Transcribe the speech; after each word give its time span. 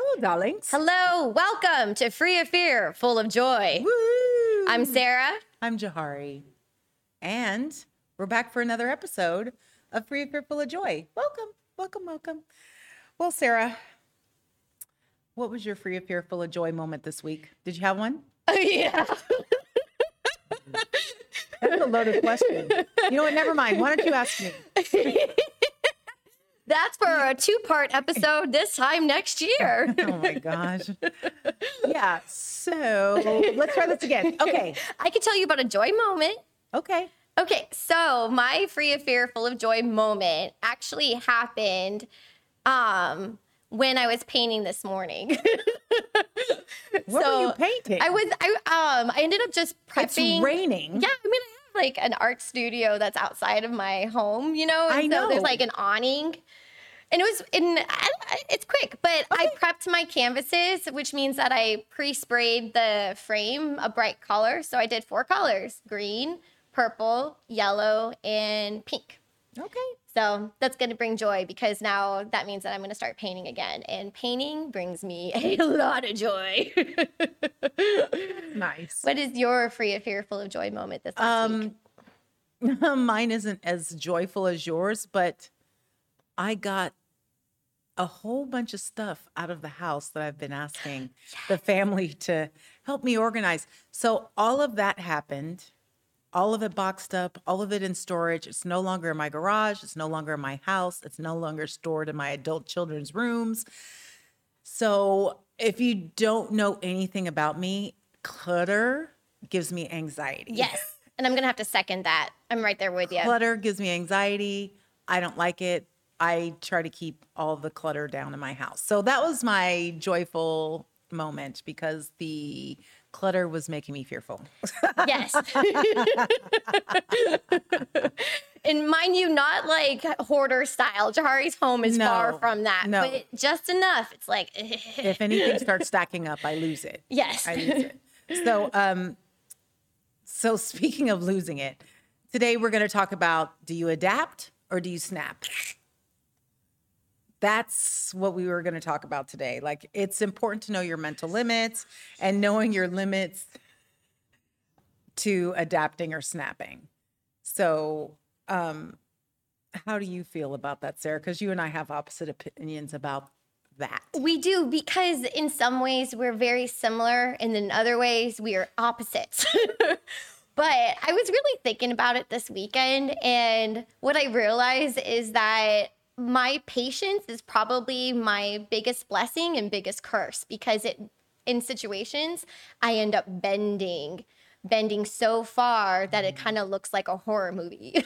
Hello, 0.00 0.20
darlings. 0.20 0.68
Hello, 0.70 1.26
welcome 1.26 1.92
to 1.96 2.08
Free 2.10 2.38
of 2.38 2.48
Fear, 2.48 2.92
Full 2.92 3.18
of 3.18 3.26
Joy. 3.28 3.80
Woo! 3.82 4.64
I'm 4.68 4.84
Sarah. 4.84 5.32
I'm 5.60 5.76
Johari. 5.76 6.42
And 7.20 7.74
we're 8.16 8.26
back 8.26 8.52
for 8.52 8.62
another 8.62 8.88
episode 8.88 9.54
of 9.90 10.06
Free 10.06 10.22
of 10.22 10.30
Fear 10.30 10.42
Full 10.42 10.60
of 10.60 10.68
Joy. 10.68 11.08
Welcome, 11.16 11.48
welcome, 11.76 12.02
welcome. 12.06 12.42
Well, 13.18 13.32
Sarah, 13.32 13.76
what 15.34 15.50
was 15.50 15.66
your 15.66 15.74
Free 15.74 15.96
of 15.96 16.04
Fear 16.04 16.22
Full 16.22 16.44
of 16.44 16.50
Joy 16.50 16.70
moment 16.70 17.02
this 17.02 17.24
week? 17.24 17.50
Did 17.64 17.74
you 17.76 17.82
have 17.82 17.98
one? 17.98 18.20
Oh, 18.50 18.56
yeah. 18.56 19.04
That's 21.60 21.82
a 21.82 21.86
loaded 21.86 22.22
question. 22.22 22.70
You 23.02 23.10
know 23.10 23.24
what? 23.24 23.34
Never 23.34 23.52
mind. 23.52 23.80
Why 23.80 23.94
don't 23.96 24.06
you 24.06 24.14
ask 24.14 24.40
me? 24.40 24.52
That's 26.68 26.96
for 26.98 27.08
a 27.08 27.34
two 27.34 27.58
part 27.66 27.94
episode 27.94 28.52
this 28.52 28.76
time 28.76 29.06
next 29.06 29.40
year. 29.40 29.94
Oh 30.08 30.18
my 30.18 30.34
gosh. 30.34 30.88
Yeah. 31.86 32.20
So 32.26 33.52
let's 33.56 33.74
try 33.74 33.86
this 33.86 34.02
again. 34.02 34.36
Okay. 34.40 34.74
I 35.00 35.10
can 35.10 35.20
tell 35.22 35.36
you 35.36 35.44
about 35.44 35.60
a 35.60 35.64
joy 35.64 35.90
moment. 35.92 36.38
Okay. 36.74 37.08
Okay, 37.38 37.68
so 37.70 38.28
my 38.28 38.66
free 38.68 38.92
of 38.94 39.02
fear, 39.04 39.28
full 39.28 39.46
of 39.46 39.58
joy 39.58 39.82
moment 39.82 40.54
actually 40.62 41.12
happened 41.14 42.06
um, 42.66 43.38
when 43.68 43.96
I 43.96 44.08
was 44.08 44.24
painting 44.24 44.64
this 44.64 44.82
morning. 44.84 45.36
What 47.06 47.24
were 47.24 47.42
you 47.42 47.52
painting? 47.52 47.98
I 48.02 48.10
was 48.10 48.24
I 48.40 48.48
um 49.00 49.10
I 49.14 49.20
ended 49.22 49.40
up 49.42 49.52
just 49.52 49.74
prepping. 49.86 50.36
It's 50.36 50.44
raining. 50.44 51.00
Yeah, 51.00 51.08
I 51.08 51.28
mean 51.28 51.40
I 51.42 51.57
like 51.78 51.98
an 52.00 52.14
art 52.14 52.42
studio 52.42 52.98
that's 52.98 53.16
outside 53.16 53.64
of 53.64 53.70
my 53.70 54.04
home, 54.06 54.54
you 54.54 54.66
know. 54.66 54.88
I 54.90 55.06
know. 55.06 55.22
so 55.22 55.28
there's 55.28 55.42
like 55.42 55.60
an 55.60 55.70
awning. 55.74 56.36
And 57.10 57.22
it 57.22 57.24
was 57.24 57.42
in 57.52 57.78
it's 58.50 58.66
quick, 58.66 58.98
but 59.00 59.24
I 59.30 59.48
prepped 59.58 59.90
my 59.90 60.04
canvases, 60.04 60.92
which 60.92 61.14
means 61.14 61.36
that 61.36 61.52
I 61.52 61.84
pre-sprayed 61.88 62.74
the 62.74 63.16
frame 63.16 63.78
a 63.78 63.88
bright 63.88 64.20
color. 64.20 64.62
So 64.62 64.76
I 64.76 64.84
did 64.84 65.04
four 65.04 65.24
colors: 65.24 65.80
green, 65.88 66.38
purple, 66.72 67.38
yellow, 67.48 68.12
and 68.22 68.84
pink. 68.84 69.20
Okay. 69.58 69.80
So 70.18 70.50
that's 70.58 70.76
going 70.76 70.90
to 70.90 70.96
bring 70.96 71.16
joy 71.16 71.44
because 71.46 71.80
now 71.80 72.24
that 72.32 72.44
means 72.44 72.64
that 72.64 72.74
I'm 72.74 72.80
going 72.80 72.90
to 72.90 72.96
start 72.96 73.16
painting 73.16 73.46
again. 73.46 73.84
And 73.84 74.12
painting 74.12 74.72
brings 74.72 75.04
me 75.04 75.32
a 75.60 75.64
lot 75.64 76.04
of 76.04 76.14
joy. 76.16 76.72
Nice. 78.54 79.00
what 79.02 79.18
is 79.18 79.38
your 79.38 79.70
free 79.70 79.94
of 79.94 80.02
fear, 80.02 80.24
full 80.24 80.40
of 80.40 80.48
joy 80.48 80.70
moment 80.70 81.04
this 81.04 81.14
last 81.16 81.50
week? 81.50 81.72
Um, 82.82 83.06
mine 83.06 83.30
isn't 83.30 83.60
as 83.62 83.90
joyful 83.90 84.48
as 84.48 84.66
yours, 84.66 85.06
but 85.06 85.50
I 86.36 86.56
got 86.56 86.92
a 87.96 88.06
whole 88.06 88.46
bunch 88.46 88.74
of 88.74 88.80
stuff 88.80 89.28
out 89.36 89.50
of 89.50 89.62
the 89.62 89.68
house 89.68 90.08
that 90.08 90.24
I've 90.24 90.38
been 90.38 90.52
asking 90.52 91.10
the 91.46 91.58
family 91.58 92.08
to 92.20 92.50
help 92.82 93.04
me 93.04 93.16
organize. 93.16 93.68
So 93.92 94.30
all 94.36 94.60
of 94.60 94.74
that 94.74 94.98
happened, 94.98 95.66
all 96.32 96.54
of 96.54 96.62
it 96.62 96.74
boxed 96.74 97.14
up, 97.14 97.40
all 97.46 97.62
of 97.62 97.72
it 97.72 97.82
in 97.82 97.94
storage. 97.94 98.46
It's 98.46 98.64
no 98.64 98.80
longer 98.80 99.10
in 99.10 99.16
my 99.16 99.28
garage. 99.28 99.82
It's 99.82 99.96
no 99.96 100.06
longer 100.06 100.34
in 100.34 100.40
my 100.40 100.60
house. 100.64 101.00
It's 101.04 101.18
no 101.18 101.36
longer 101.36 101.66
stored 101.66 102.08
in 102.08 102.16
my 102.16 102.30
adult 102.30 102.66
children's 102.66 103.14
rooms. 103.14 103.64
So 104.62 105.40
if 105.58 105.80
you 105.80 105.94
don't 105.94 106.52
know 106.52 106.78
anything 106.82 107.26
about 107.26 107.58
me, 107.58 107.94
clutter 108.22 109.10
gives 109.48 109.72
me 109.72 109.88
anxiety. 109.88 110.52
Yes. 110.54 110.96
And 111.16 111.26
I'm 111.26 111.32
going 111.32 111.42
to 111.42 111.48
have 111.48 111.56
to 111.56 111.64
second 111.64 112.04
that. 112.04 112.30
I'm 112.50 112.62
right 112.62 112.78
there 112.78 112.92
with 112.92 113.10
you. 113.10 113.20
Clutter 113.22 113.56
gives 113.56 113.80
me 113.80 113.90
anxiety. 113.90 114.74
I 115.08 115.20
don't 115.20 115.36
like 115.36 115.62
it. 115.62 115.88
I 116.20 116.54
try 116.60 116.82
to 116.82 116.90
keep 116.90 117.24
all 117.34 117.56
the 117.56 117.70
clutter 117.70 118.06
down 118.06 118.34
in 118.34 118.40
my 118.40 118.52
house. 118.52 118.80
So 118.82 119.02
that 119.02 119.22
was 119.22 119.42
my 119.42 119.94
joyful 119.98 120.88
moment 121.10 121.62
because 121.64 122.12
the 122.18 122.76
clutter 123.18 123.48
was 123.48 123.68
making 123.68 123.94
me 123.94 124.04
fearful. 124.04 124.40
Yes. 125.08 125.34
and 128.64 128.88
mind 128.88 129.16
you, 129.16 129.28
not 129.28 129.66
like 129.66 130.04
hoarder 130.20 130.64
style. 130.64 131.12
Johari's 131.12 131.56
home 131.56 131.84
is 131.84 131.98
far 131.98 132.34
from 132.34 132.62
that, 132.62 132.86
no. 132.86 133.02
but 133.02 133.26
just 133.34 133.68
enough. 133.68 134.12
It's 134.12 134.28
like, 134.28 134.50
if 134.54 135.20
anything 135.20 135.58
starts 135.58 135.88
stacking 135.88 136.28
up, 136.28 136.38
I 136.44 136.54
lose 136.54 136.84
it. 136.84 137.02
yes. 137.08 137.48
I 137.48 137.54
lose 137.56 137.84
it. 137.84 138.00
So, 138.44 138.70
um, 138.72 139.16
so 140.24 140.56
speaking 140.56 141.10
of 141.10 141.22
losing 141.22 141.58
it, 141.58 141.82
today 142.30 142.56
we're 142.56 142.70
going 142.70 142.82
to 142.82 142.88
talk 142.88 143.10
about: 143.10 143.52
Do 143.64 143.74
you 143.74 143.88
adapt 143.88 144.52
or 144.70 144.80
do 144.80 144.90
you 144.90 144.98
snap? 144.98 145.44
That's 147.40 148.12
what 148.14 148.34
we 148.34 148.46
were 148.46 148.62
going 148.62 148.74
to 148.74 148.80
talk 148.80 149.04
about 149.04 149.28
today. 149.28 149.60
Like, 149.60 149.88
it's 149.94 150.22
important 150.22 150.64
to 150.64 150.72
know 150.72 150.80
your 150.80 150.96
mental 150.96 151.28
limits 151.28 151.86
and 152.18 152.40
knowing 152.40 152.72
your 152.72 152.88
limits 152.88 153.46
to 155.16 155.54
adapting 155.56 156.14
or 156.14 156.20
snapping. 156.20 156.88
So, 157.42 158.16
um, 158.48 158.96
how 159.86 159.98
do 159.98 160.06
you 160.06 160.24
feel 160.24 160.54
about 160.54 160.80
that, 160.80 161.00
Sarah? 161.00 161.20
Because 161.20 161.40
you 161.40 161.50
and 161.50 161.60
I 161.60 161.68
have 161.68 161.90
opposite 161.90 162.28
opinions 162.28 162.94
about 162.94 163.28
that. 163.78 164.02
We 164.18 164.38
do 164.38 164.66
because 164.66 165.24
in 165.24 165.48
some 165.50 165.80
ways 165.80 166.14
we're 166.14 166.32
very 166.32 166.66
similar, 166.66 167.36
and 167.40 167.56
in 167.56 167.70
other 167.70 167.98
ways 167.98 168.40
we 168.40 168.56
are 168.56 168.68
opposites. 168.76 169.44
but 170.56 170.66
I 170.66 171.12
was 171.12 171.28
really 171.28 171.58
thinking 171.62 171.92
about 171.92 172.16
it 172.16 172.28
this 172.28 172.50
weekend, 172.50 173.16
and 173.22 173.86
what 174.00 174.16
I 174.16 174.26
realized 174.26 174.98
is 174.98 175.32
that 175.32 175.88
my 176.18 176.60
patience 176.66 177.24
is 177.28 177.40
probably 177.40 178.12
my 178.12 178.66
biggest 178.70 179.08
blessing 179.08 179.56
and 179.56 179.70
biggest 179.70 180.02
curse 180.02 180.44
because 180.44 180.84
it 180.84 181.00
in 181.46 181.60
situations 181.60 182.44
I 182.82 182.94
end 182.96 183.14
up 183.14 183.24
bending 183.28 184.24
bending 184.64 185.04
so 185.04 185.44
far 185.44 186.06
that 186.08 186.24
it 186.24 186.34
mm. 186.34 186.38
kind 186.38 186.58
of 186.58 186.68
looks 186.68 186.92
like 186.92 187.08
a 187.08 187.16
horror 187.16 187.52
movie. 187.52 188.04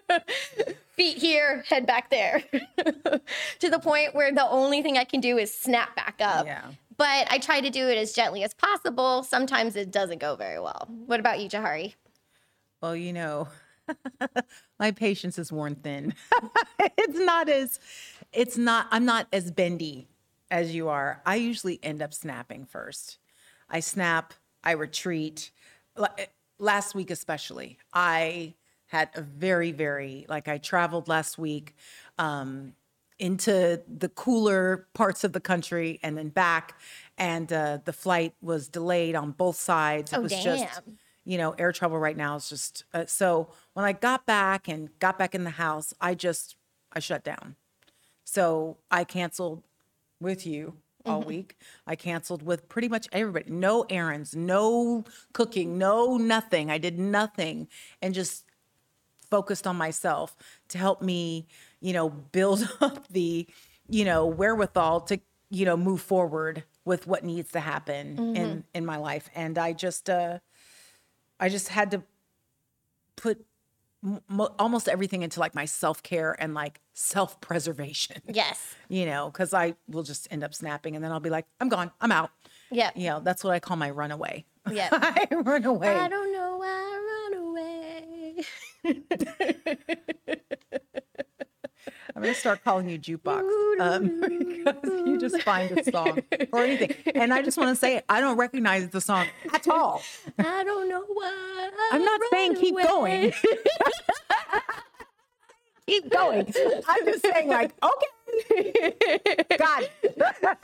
Feet 0.90 1.18
here, 1.18 1.64
head 1.68 1.86
back 1.86 2.08
there. 2.10 2.42
to 3.58 3.68
the 3.68 3.78
point 3.78 4.14
where 4.14 4.32
the 4.32 4.48
only 4.48 4.80
thing 4.82 4.96
I 4.96 5.04
can 5.04 5.20
do 5.20 5.36
is 5.36 5.52
snap 5.52 5.94
back 5.94 6.16
up. 6.20 6.46
Yeah. 6.46 6.62
But 6.96 7.30
I 7.30 7.38
try 7.38 7.60
to 7.60 7.68
do 7.68 7.88
it 7.88 7.98
as 7.98 8.12
gently 8.12 8.42
as 8.42 8.54
possible. 8.54 9.22
Sometimes 9.22 9.76
it 9.76 9.90
doesn't 9.90 10.18
go 10.18 10.36
very 10.36 10.58
well. 10.58 10.88
What 11.06 11.20
about 11.20 11.40
you, 11.40 11.48
Johari? 11.48 11.94
Well, 12.80 12.96
you 12.96 13.12
know, 13.12 13.48
my 14.78 14.90
patience 14.90 15.38
is 15.38 15.52
worn 15.52 15.74
thin. 15.76 16.14
it's 16.80 17.18
not 17.18 17.48
as, 17.48 17.78
it's 18.32 18.56
not, 18.56 18.86
I'm 18.90 19.04
not 19.04 19.26
as 19.32 19.50
bendy 19.50 20.08
as 20.50 20.74
you 20.74 20.88
are. 20.88 21.20
I 21.26 21.36
usually 21.36 21.78
end 21.82 22.02
up 22.02 22.14
snapping 22.14 22.64
first. 22.66 23.18
I 23.68 23.80
snap, 23.80 24.34
I 24.62 24.72
retreat. 24.72 25.50
Last 26.58 26.94
week, 26.94 27.10
especially, 27.10 27.78
I 27.92 28.54
had 28.86 29.10
a 29.14 29.20
very, 29.20 29.72
very, 29.72 30.26
like, 30.28 30.48
I 30.48 30.58
traveled 30.58 31.08
last 31.08 31.38
week 31.38 31.74
um, 32.18 32.74
into 33.18 33.82
the 33.88 34.08
cooler 34.10 34.86
parts 34.94 35.24
of 35.24 35.32
the 35.32 35.40
country 35.40 35.98
and 36.02 36.16
then 36.16 36.28
back. 36.28 36.78
And 37.18 37.52
uh, 37.52 37.78
the 37.84 37.92
flight 37.92 38.34
was 38.40 38.68
delayed 38.68 39.16
on 39.16 39.32
both 39.32 39.56
sides. 39.56 40.12
It 40.12 40.18
Oh, 40.18 40.22
was 40.22 40.32
just, 40.32 40.64
damn. 40.84 40.98
You 41.26 41.36
know, 41.36 41.54
air 41.58 41.72
travel 41.72 41.98
right 41.98 42.16
now 42.16 42.36
is 42.36 42.48
just 42.48 42.84
uh, 42.94 43.04
so. 43.06 43.48
When 43.74 43.84
I 43.84 43.92
got 43.92 44.24
back 44.24 44.68
and 44.68 44.96
got 45.00 45.18
back 45.18 45.34
in 45.34 45.44
the 45.44 45.50
house, 45.50 45.92
I 46.00 46.14
just 46.14 46.56
I 46.92 47.00
shut 47.00 47.24
down. 47.24 47.56
So 48.24 48.78
I 48.90 49.04
canceled 49.04 49.62
with 50.20 50.46
you 50.46 50.74
all 51.04 51.22
week. 51.22 51.56
I 51.86 51.94
canceled 51.94 52.42
with 52.42 52.68
pretty 52.68 52.88
much 52.88 53.08
everybody. 53.12 53.50
No 53.50 53.86
errands, 53.88 54.34
no 54.34 55.04
cooking, 55.32 55.78
no 55.78 56.16
nothing. 56.16 56.70
I 56.70 56.78
did 56.78 56.98
nothing 56.98 57.68
and 58.02 58.14
just 58.14 58.44
focused 59.30 59.66
on 59.66 59.76
myself 59.76 60.36
to 60.68 60.78
help 60.78 61.02
me, 61.02 61.46
you 61.80 61.92
know, 61.92 62.08
build 62.08 62.68
up 62.80 63.06
the, 63.08 63.46
you 63.88 64.04
know, 64.04 64.26
wherewithal 64.26 65.02
to, 65.02 65.20
you 65.50 65.64
know, 65.64 65.76
move 65.76 66.00
forward 66.00 66.64
with 66.84 67.06
what 67.06 67.24
needs 67.24 67.52
to 67.52 67.60
happen 67.60 68.18
in 68.36 68.64
in 68.74 68.86
my 68.86 68.96
life. 68.96 69.28
And 69.34 69.58
I 69.58 69.72
just 69.72 70.08
uh 70.10 70.38
I 71.38 71.48
just 71.48 71.68
had 71.68 71.90
to 71.92 72.02
put 73.16 73.44
mo- 74.28 74.54
almost 74.58 74.88
everything 74.88 75.22
into 75.22 75.40
like 75.40 75.54
my 75.54 75.64
self-care 75.64 76.36
and 76.38 76.54
like 76.54 76.80
self-preservation. 76.94 78.22
Yes. 78.26 78.74
You 78.88 79.04
know, 79.04 79.32
cuz 79.32 79.52
I 79.52 79.74
will 79.88 80.04
just 80.04 80.28
end 80.30 80.44
up 80.44 80.54
snapping 80.54 80.94
and 80.94 81.04
then 81.04 81.10
I'll 81.10 81.18
be 81.18 81.28
like, 81.30 81.44
I'm 81.60 81.68
gone. 81.68 81.90
I'm 82.00 82.12
out. 82.12 82.30
Yeah. 82.70 82.90
You 82.94 83.08
know, 83.08 83.20
that's 83.20 83.42
what 83.42 83.52
I 83.52 83.58
call 83.58 83.76
my 83.76 83.90
runaway. 83.90 84.44
Yeah. 84.70 84.88
I 84.92 85.26
run 85.32 85.64
away. 85.64 85.88
I 85.88 86.06
don't 86.08 86.32
know 86.32 86.56
why 86.56 86.68
I 86.68 86.98
run 87.10 87.34
away. 87.48 88.44
I'm 92.16 92.22
gonna 92.22 92.34
start 92.34 92.64
calling 92.64 92.88
you 92.88 92.98
jukebox 92.98 93.42
um, 93.78 94.20
because 94.20 95.06
you 95.06 95.18
just 95.18 95.42
find 95.42 95.70
a 95.78 95.84
song 95.90 96.20
or 96.50 96.60
anything. 96.60 96.94
And 97.14 97.34
I 97.34 97.42
just 97.42 97.58
want 97.58 97.68
to 97.68 97.76
say, 97.76 98.00
I 98.08 98.22
don't 98.22 98.38
recognize 98.38 98.88
the 98.88 99.02
song 99.02 99.26
at 99.52 99.68
all. 99.68 100.00
I 100.38 100.64
don't 100.64 100.88
know 100.88 101.04
why. 101.12 101.70
I'm 101.92 102.02
not 102.02 102.20
saying 102.30 102.54
keep 102.54 102.72
away. 102.72 102.84
going. 102.84 103.32
keep 105.86 106.10
going. 106.10 106.46
I'm 106.88 107.04
just 107.06 107.22
saying, 107.22 107.48
like, 107.48 107.72
okay, 107.82 109.34
God. 109.58 109.88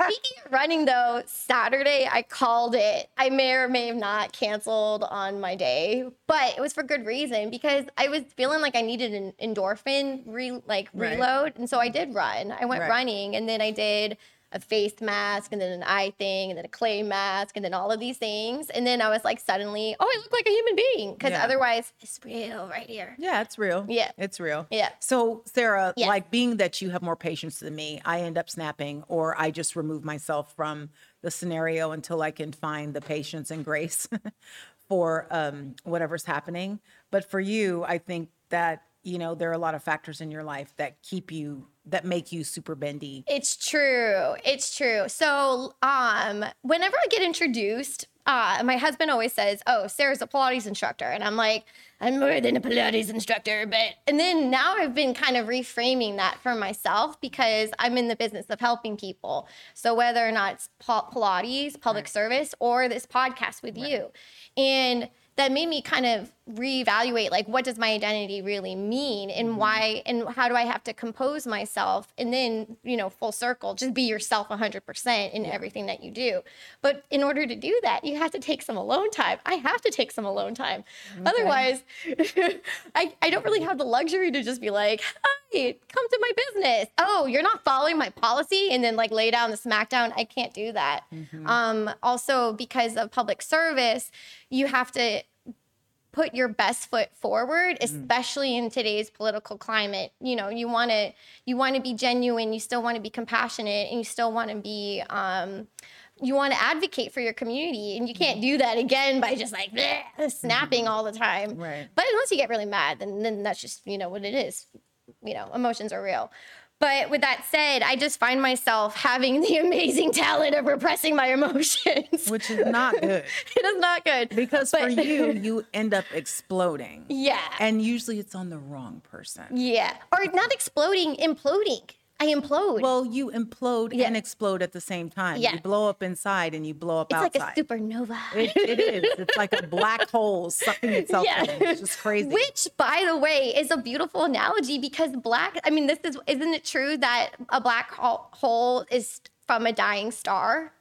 Speaking 0.03 0.39
of 0.45 0.53
running 0.53 0.85
though, 0.85 1.23
Saturday 1.27 2.09
I 2.11 2.23
called 2.23 2.75
it. 2.75 3.09
I 3.17 3.31
may 3.31 3.53
or 3.53 3.69
may 3.69 3.87
have 3.87 3.97
not 3.97 4.33
canceled 4.33 5.05
on 5.05 5.41
my 5.41 5.55
day, 5.55 6.05
but 6.27 6.55
it 6.57 6.61
was 6.61 6.73
for 6.73 6.83
good 6.83 7.07
reason 7.07 7.51
because 7.51 7.85
I 7.97 8.09
was 8.09 8.23
feeling 8.37 8.61
like 8.61 8.75
I 8.77 8.81
needed 8.81 9.15
an 9.15 9.33
endorphin 9.43 10.23
re 10.27 10.61
like 10.67 10.89
Right. 10.93 11.13
reload, 11.13 11.55
and 11.57 11.69
so 11.71 11.79
I 11.79 11.89
did 11.89 12.15
run. 12.15 12.53
I 12.53 12.65
went 12.67 12.81
Right. 12.81 12.91
running, 12.91 13.37
and 13.37 13.49
then 13.49 13.61
I 13.61 13.71
did 13.71 14.17
a 14.53 14.61
face 14.61 15.01
mask, 15.01 15.53
and 15.53 15.61
then 15.61 15.73
an 15.73 15.83
eye 15.83 16.13
thing, 16.19 16.51
and 16.51 16.59
then 16.59 16.65
a 16.65 16.69
clay 16.69 17.03
mask, 17.03 17.57
and 17.57 17.65
then 17.65 17.75
all 17.75 17.91
of 17.91 17.99
these 18.01 18.19
things, 18.19 18.69
and 18.71 18.87
then 18.87 19.01
I 19.01 19.09
was 19.09 19.25
like 19.25 19.41
suddenly, 19.41 19.97
oh, 19.99 20.05
I 20.07 20.19
look 20.23 20.33
like 20.33 20.47
a 20.47 20.51
human 20.51 20.77
being 20.77 21.15
because 21.15 21.31
Yeah. 21.33 21.45
otherwise 21.45 21.93
it's 22.01 22.21
real 22.25 22.69
right 22.69 22.89
here. 22.89 23.17
Yeah, 23.19 23.41
it's 23.41 23.59
real. 23.59 23.85
Yeah. 23.89 24.11
It's 24.19 24.39
real. 24.41 24.67
Yeah. 24.71 24.91
So, 25.01 25.43
Sarah, 25.47 25.95
Yes. 25.97 26.09
like 26.09 26.31
being 26.31 26.59
that 26.59 26.83
you 26.83 26.91
have 26.91 27.03
more 27.03 27.17
patience 27.17 27.61
than 27.61 27.75
me, 27.75 28.01
I 28.05 28.21
end 28.21 28.37
up 28.39 28.51
snapping 28.51 29.05
or 29.09 29.35
I 29.41 29.51
just 29.51 29.75
remove 29.77 30.05
myself 30.05 30.55
from 30.55 30.91
the 31.23 31.31
scenario 31.31 31.93
until 31.93 32.21
I 32.23 32.31
can 32.31 32.53
find 32.53 32.95
the 32.95 33.01
patience 33.01 33.51
and 33.51 33.65
grace 33.65 34.09
for 34.89 35.27
um, 35.31 35.75
whatever's 35.85 36.25
happening. 36.25 36.81
But 37.11 37.31
for 37.31 37.41
you, 37.41 37.85
I 37.85 37.99
think 37.99 38.29
that, 38.51 38.83
you 39.03 39.19
know, 39.19 39.35
there 39.35 39.51
are 39.51 39.55
a 39.55 39.59
lot 39.59 39.75
of 39.75 39.83
factors 39.83 40.21
in 40.21 40.31
your 40.31 40.45
life 40.45 40.73
that 40.77 41.03
keep 41.03 41.33
you, 41.33 41.67
that 41.87 42.05
make 42.05 42.33
you 42.33 42.45
super 42.45 42.75
bendy. 42.75 43.25
It's 43.27 43.57
true. 43.57 44.35
It's 44.45 44.77
true. 44.77 45.05
So, 45.09 45.75
um, 45.83 46.45
whenever 46.63 46.97
I 46.97 47.07
get 47.09 47.23
introduced, 47.23 48.07
uh, 48.27 48.63
my 48.65 48.77
husband 48.77 49.11
always 49.11 49.33
says, 49.33 49.63
"Oh, 49.67 49.89
Sarah's 49.89 50.23
a 50.23 50.29
Pilates 50.29 50.67
instructor," 50.67 51.07
and 51.07 51.25
I'm 51.25 51.35
like, 51.35 51.65
"I'm 52.01 52.21
more 52.21 52.41
than 52.41 52.57
a 52.57 52.61
Pilates 52.61 53.11
instructor." 53.11 53.67
But 53.67 53.95
and 54.07 54.21
then 54.21 54.49
now 54.49 54.77
I've 54.77 54.95
been 54.95 55.13
kind 55.13 55.37
of 55.37 55.49
reframing 55.49 56.17
that 56.17 56.39
for 56.41 56.55
myself 56.55 57.21
because 57.21 57.71
I'm 57.81 57.99
in 57.99 58.07
the 58.07 58.15
business 58.15 58.47
of 58.49 58.61
helping 58.61 58.97
people. 58.97 59.49
So 59.75 59.93
whether 59.95 60.27
or 60.27 60.31
not 60.31 60.55
it's 60.55 60.69
Pilates, 60.81 61.81
public 61.81 62.07
service, 62.07 62.55
or 62.61 62.89
this 62.89 63.07
podcast 63.07 63.63
with 63.63 63.77
you, 63.77 64.13
and 64.57 65.11
that 65.37 65.51
made 65.51 65.69
me 65.69 65.83
kind 65.83 66.07
of 66.07 66.33
reevaluate 66.51 67.31
like 67.31 67.47
what 67.47 67.65
does 67.65 67.79
my 67.79 67.93
identity 67.93 68.43
really 68.43 68.75
mean 68.75 69.31
and 69.31 69.57
why 69.57 70.03
and 70.05 70.29
how 70.31 70.49
do 70.49 70.57
I 70.57 70.63
have 70.63 70.83
to 70.85 70.93
compose 70.93 71.47
myself 71.47 72.13
and 72.19 72.33
then 72.33 72.77
you 72.83 72.97
know 72.97 73.09
full 73.09 73.31
circle 73.31 73.75
just 73.75 73.95
be 73.95 74.03
yourself 74.03 74.49
100% 74.49 75.33
in 75.33 75.47
everything 75.47 75.87
that 75.87 76.03
you 76.03 76.11
do. 76.11 76.43
But 76.81 77.05
in 77.11 77.23
order 77.23 77.47
to 77.47 77.55
do 77.55 77.79
that 77.85 78.05
you 78.05 78.17
have 78.17 78.33
to 78.33 78.41
take 78.41 78.63
some 78.63 78.77
alone 78.77 79.11
time. 79.11 79.39
I 79.47 79.55
have 79.55 79.81
to 79.83 79.91
take 79.91 80.11
some 80.11 80.25
alone 80.25 80.55
time. 80.55 80.83
Otherwise 81.25 81.85
I, 82.95 83.15
I 83.23 83.31
don't 83.31 83.45
really 83.45 83.63
have 83.63 83.79
the 83.79 83.85
luxury 83.85 84.33
to 84.33 84.43
just 84.43 84.61
be 84.61 84.71
like 84.71 85.01
hi 85.23 85.77
come 85.89 86.09
to 86.09 86.19
my 86.21 86.33
business. 86.37 86.89
Oh 86.99 87.27
you're 87.27 87.43
not 87.43 87.63
following 87.63 87.99
my 87.99 88.09
policy 88.09 88.71
and 88.73 88.83
then 88.83 88.97
like 88.97 89.13
lay 89.13 89.31
down 89.31 89.53
the 89.53 89.57
smackdown. 89.57 90.13
I 90.17 90.25
can't 90.25 90.53
do 90.53 90.73
that. 90.73 91.05
Um 91.47 91.89
also 92.03 92.53
because 92.53 92.97
of 92.97 93.13
public 93.13 93.43
service 93.43 94.11
you 94.51 94.67
have 94.67 94.91
to 94.93 95.23
put 96.13 96.35
your 96.35 96.49
best 96.49 96.91
foot 96.91 97.09
forward 97.15 97.79
mm. 97.81 97.85
especially 97.85 98.57
in 98.57 98.71
today's 98.71 99.11
political 99.11 99.57
climate. 99.57 100.13
You 100.21 100.37
know 100.37 100.49
you 100.49 100.69
want 100.69 100.91
to 100.91 101.13
you 101.47 101.57
want 101.57 101.75
to 101.77 101.83
be 101.83 101.95
genuine 101.95 102.53
you 102.53 102.61
still 102.61 102.83
want 102.83 102.97
to 102.97 103.03
be 103.03 103.11
compassionate 103.11 103.89
and 103.89 103.99
you 103.99 104.05
still 104.05 104.33
want 104.33 104.51
to 104.51 104.57
be 104.57 105.03
um 105.11 105.67
you 106.23 106.35
want 106.35 106.53
to 106.53 106.63
advocate 106.63 107.13
for 107.13 107.21
your 107.21 107.33
community. 107.33 107.97
And 107.97 108.09
you 108.09 108.15
can't 108.15 108.39
mm. 108.39 108.43
do 108.43 108.59
that 108.59 108.79
again 108.79 109.21
by 109.21 109.35
just 109.35 109.53
like 109.53 109.73
bleh, 109.73 110.31
snapping 110.31 110.85
mm-hmm. 110.85 110.93
all 110.93 111.05
the 111.05 111.13
time. 111.13 111.57
Right. 111.57 111.89
but 111.95 112.05
unless 112.11 112.31
you 112.31 112.37
get 112.37 112.49
really 112.49 112.65
mad 112.65 113.01
then, 113.01 113.23
then 113.23 113.43
that's 113.43 113.61
just 113.61 113.87
you 113.87 113.99
know 113.99 114.09
what 114.09 114.25
it 114.25 114.35
is. 114.35 114.67
You 115.25 115.35
know 115.35 115.51
emotions 115.53 115.93
are 115.93 116.03
real 116.03 116.31
but 116.83 117.09
with 117.11 117.21
that 117.23 117.45
said 117.51 117.81
i 117.83 117.95
just 117.97 118.19
find 118.19 118.43
myself 118.43 118.95
having 118.97 119.41
the 119.47 119.57
amazing 119.57 120.11
talent 120.13 120.55
of 120.55 120.67
repressing 120.67 121.15
my 121.17 121.29
emotions 121.29 122.29
Which 122.29 122.51
is 122.51 122.67
not 122.67 122.93
good 123.01 123.25
it 123.57 123.65
is 123.71 123.79
not 123.81 124.05
good 124.05 124.29
because 124.35 124.71
for 124.71 124.89
you, 124.89 125.33
you 125.47 125.65
end 125.73 125.95
up 125.95 126.05
exploding. 126.13 127.05
yeah 127.09 127.39
And 127.61 127.81
usually 127.81 128.19
it's 128.19 128.35
on 128.35 128.51
the 128.51 128.59
wrong 128.59 129.01
person. 129.11 129.45
Yeah. 129.53 129.95
Or 130.13 130.21
not 130.33 130.53
exploding, 130.53 131.15
imploding. 131.17 131.85
I 132.23 132.27
implode. 132.27 132.81
Well, 132.83 133.05
you 133.05 133.31
implode 133.33 133.91
Yeah. 133.93 134.07
and 134.07 134.17
explode 134.17 134.63
at 134.63 134.73
the 134.73 134.81
same 134.81 135.11
time. 135.11 135.41
Yeah. 135.41 135.55
You 135.55 135.61
blow 135.61 135.89
up 135.89 136.03
inside 136.03 136.55
and 136.55 136.65
you 136.67 136.73
blow 136.75 137.01
up 137.01 137.09
it's 137.11 137.17
outside. 137.21 137.53
It's 137.57 137.71
like 137.71 137.81
a 137.81 137.81
supernova. 137.81 138.19
It, 138.37 138.53
it 138.57 138.81
is. 138.81 139.05
It's 139.19 139.37
like 139.37 139.53
a 139.53 139.67
black 139.67 140.09
hole 140.11 140.51
sucking 140.51 140.91
itself 140.93 141.27
Yeah. 141.27 141.43
in. 141.43 141.63
It's 141.63 141.81
just 141.81 141.99
crazy. 141.99 142.29
Which, 142.29 142.69
by 142.77 143.05
the 143.07 143.17
way, 143.17 143.53
is 143.57 143.71
a 143.73 143.77
beautiful 143.77 144.23
analogy 144.23 144.79
because 144.79 145.11
black, 145.17 145.59
I 145.65 145.71
mean, 145.71 145.87
this 145.89 145.99
is, 146.05 146.17
isn't 146.27 146.55
it 146.55 146.65
true 146.65 146.97
that 146.99 147.31
a 147.49 147.61
black 147.61 147.91
hole- 147.91 148.87
is 148.91 149.21
from 149.47 149.67
a 149.67 149.73
dying 149.73 150.13
star? 150.13 150.73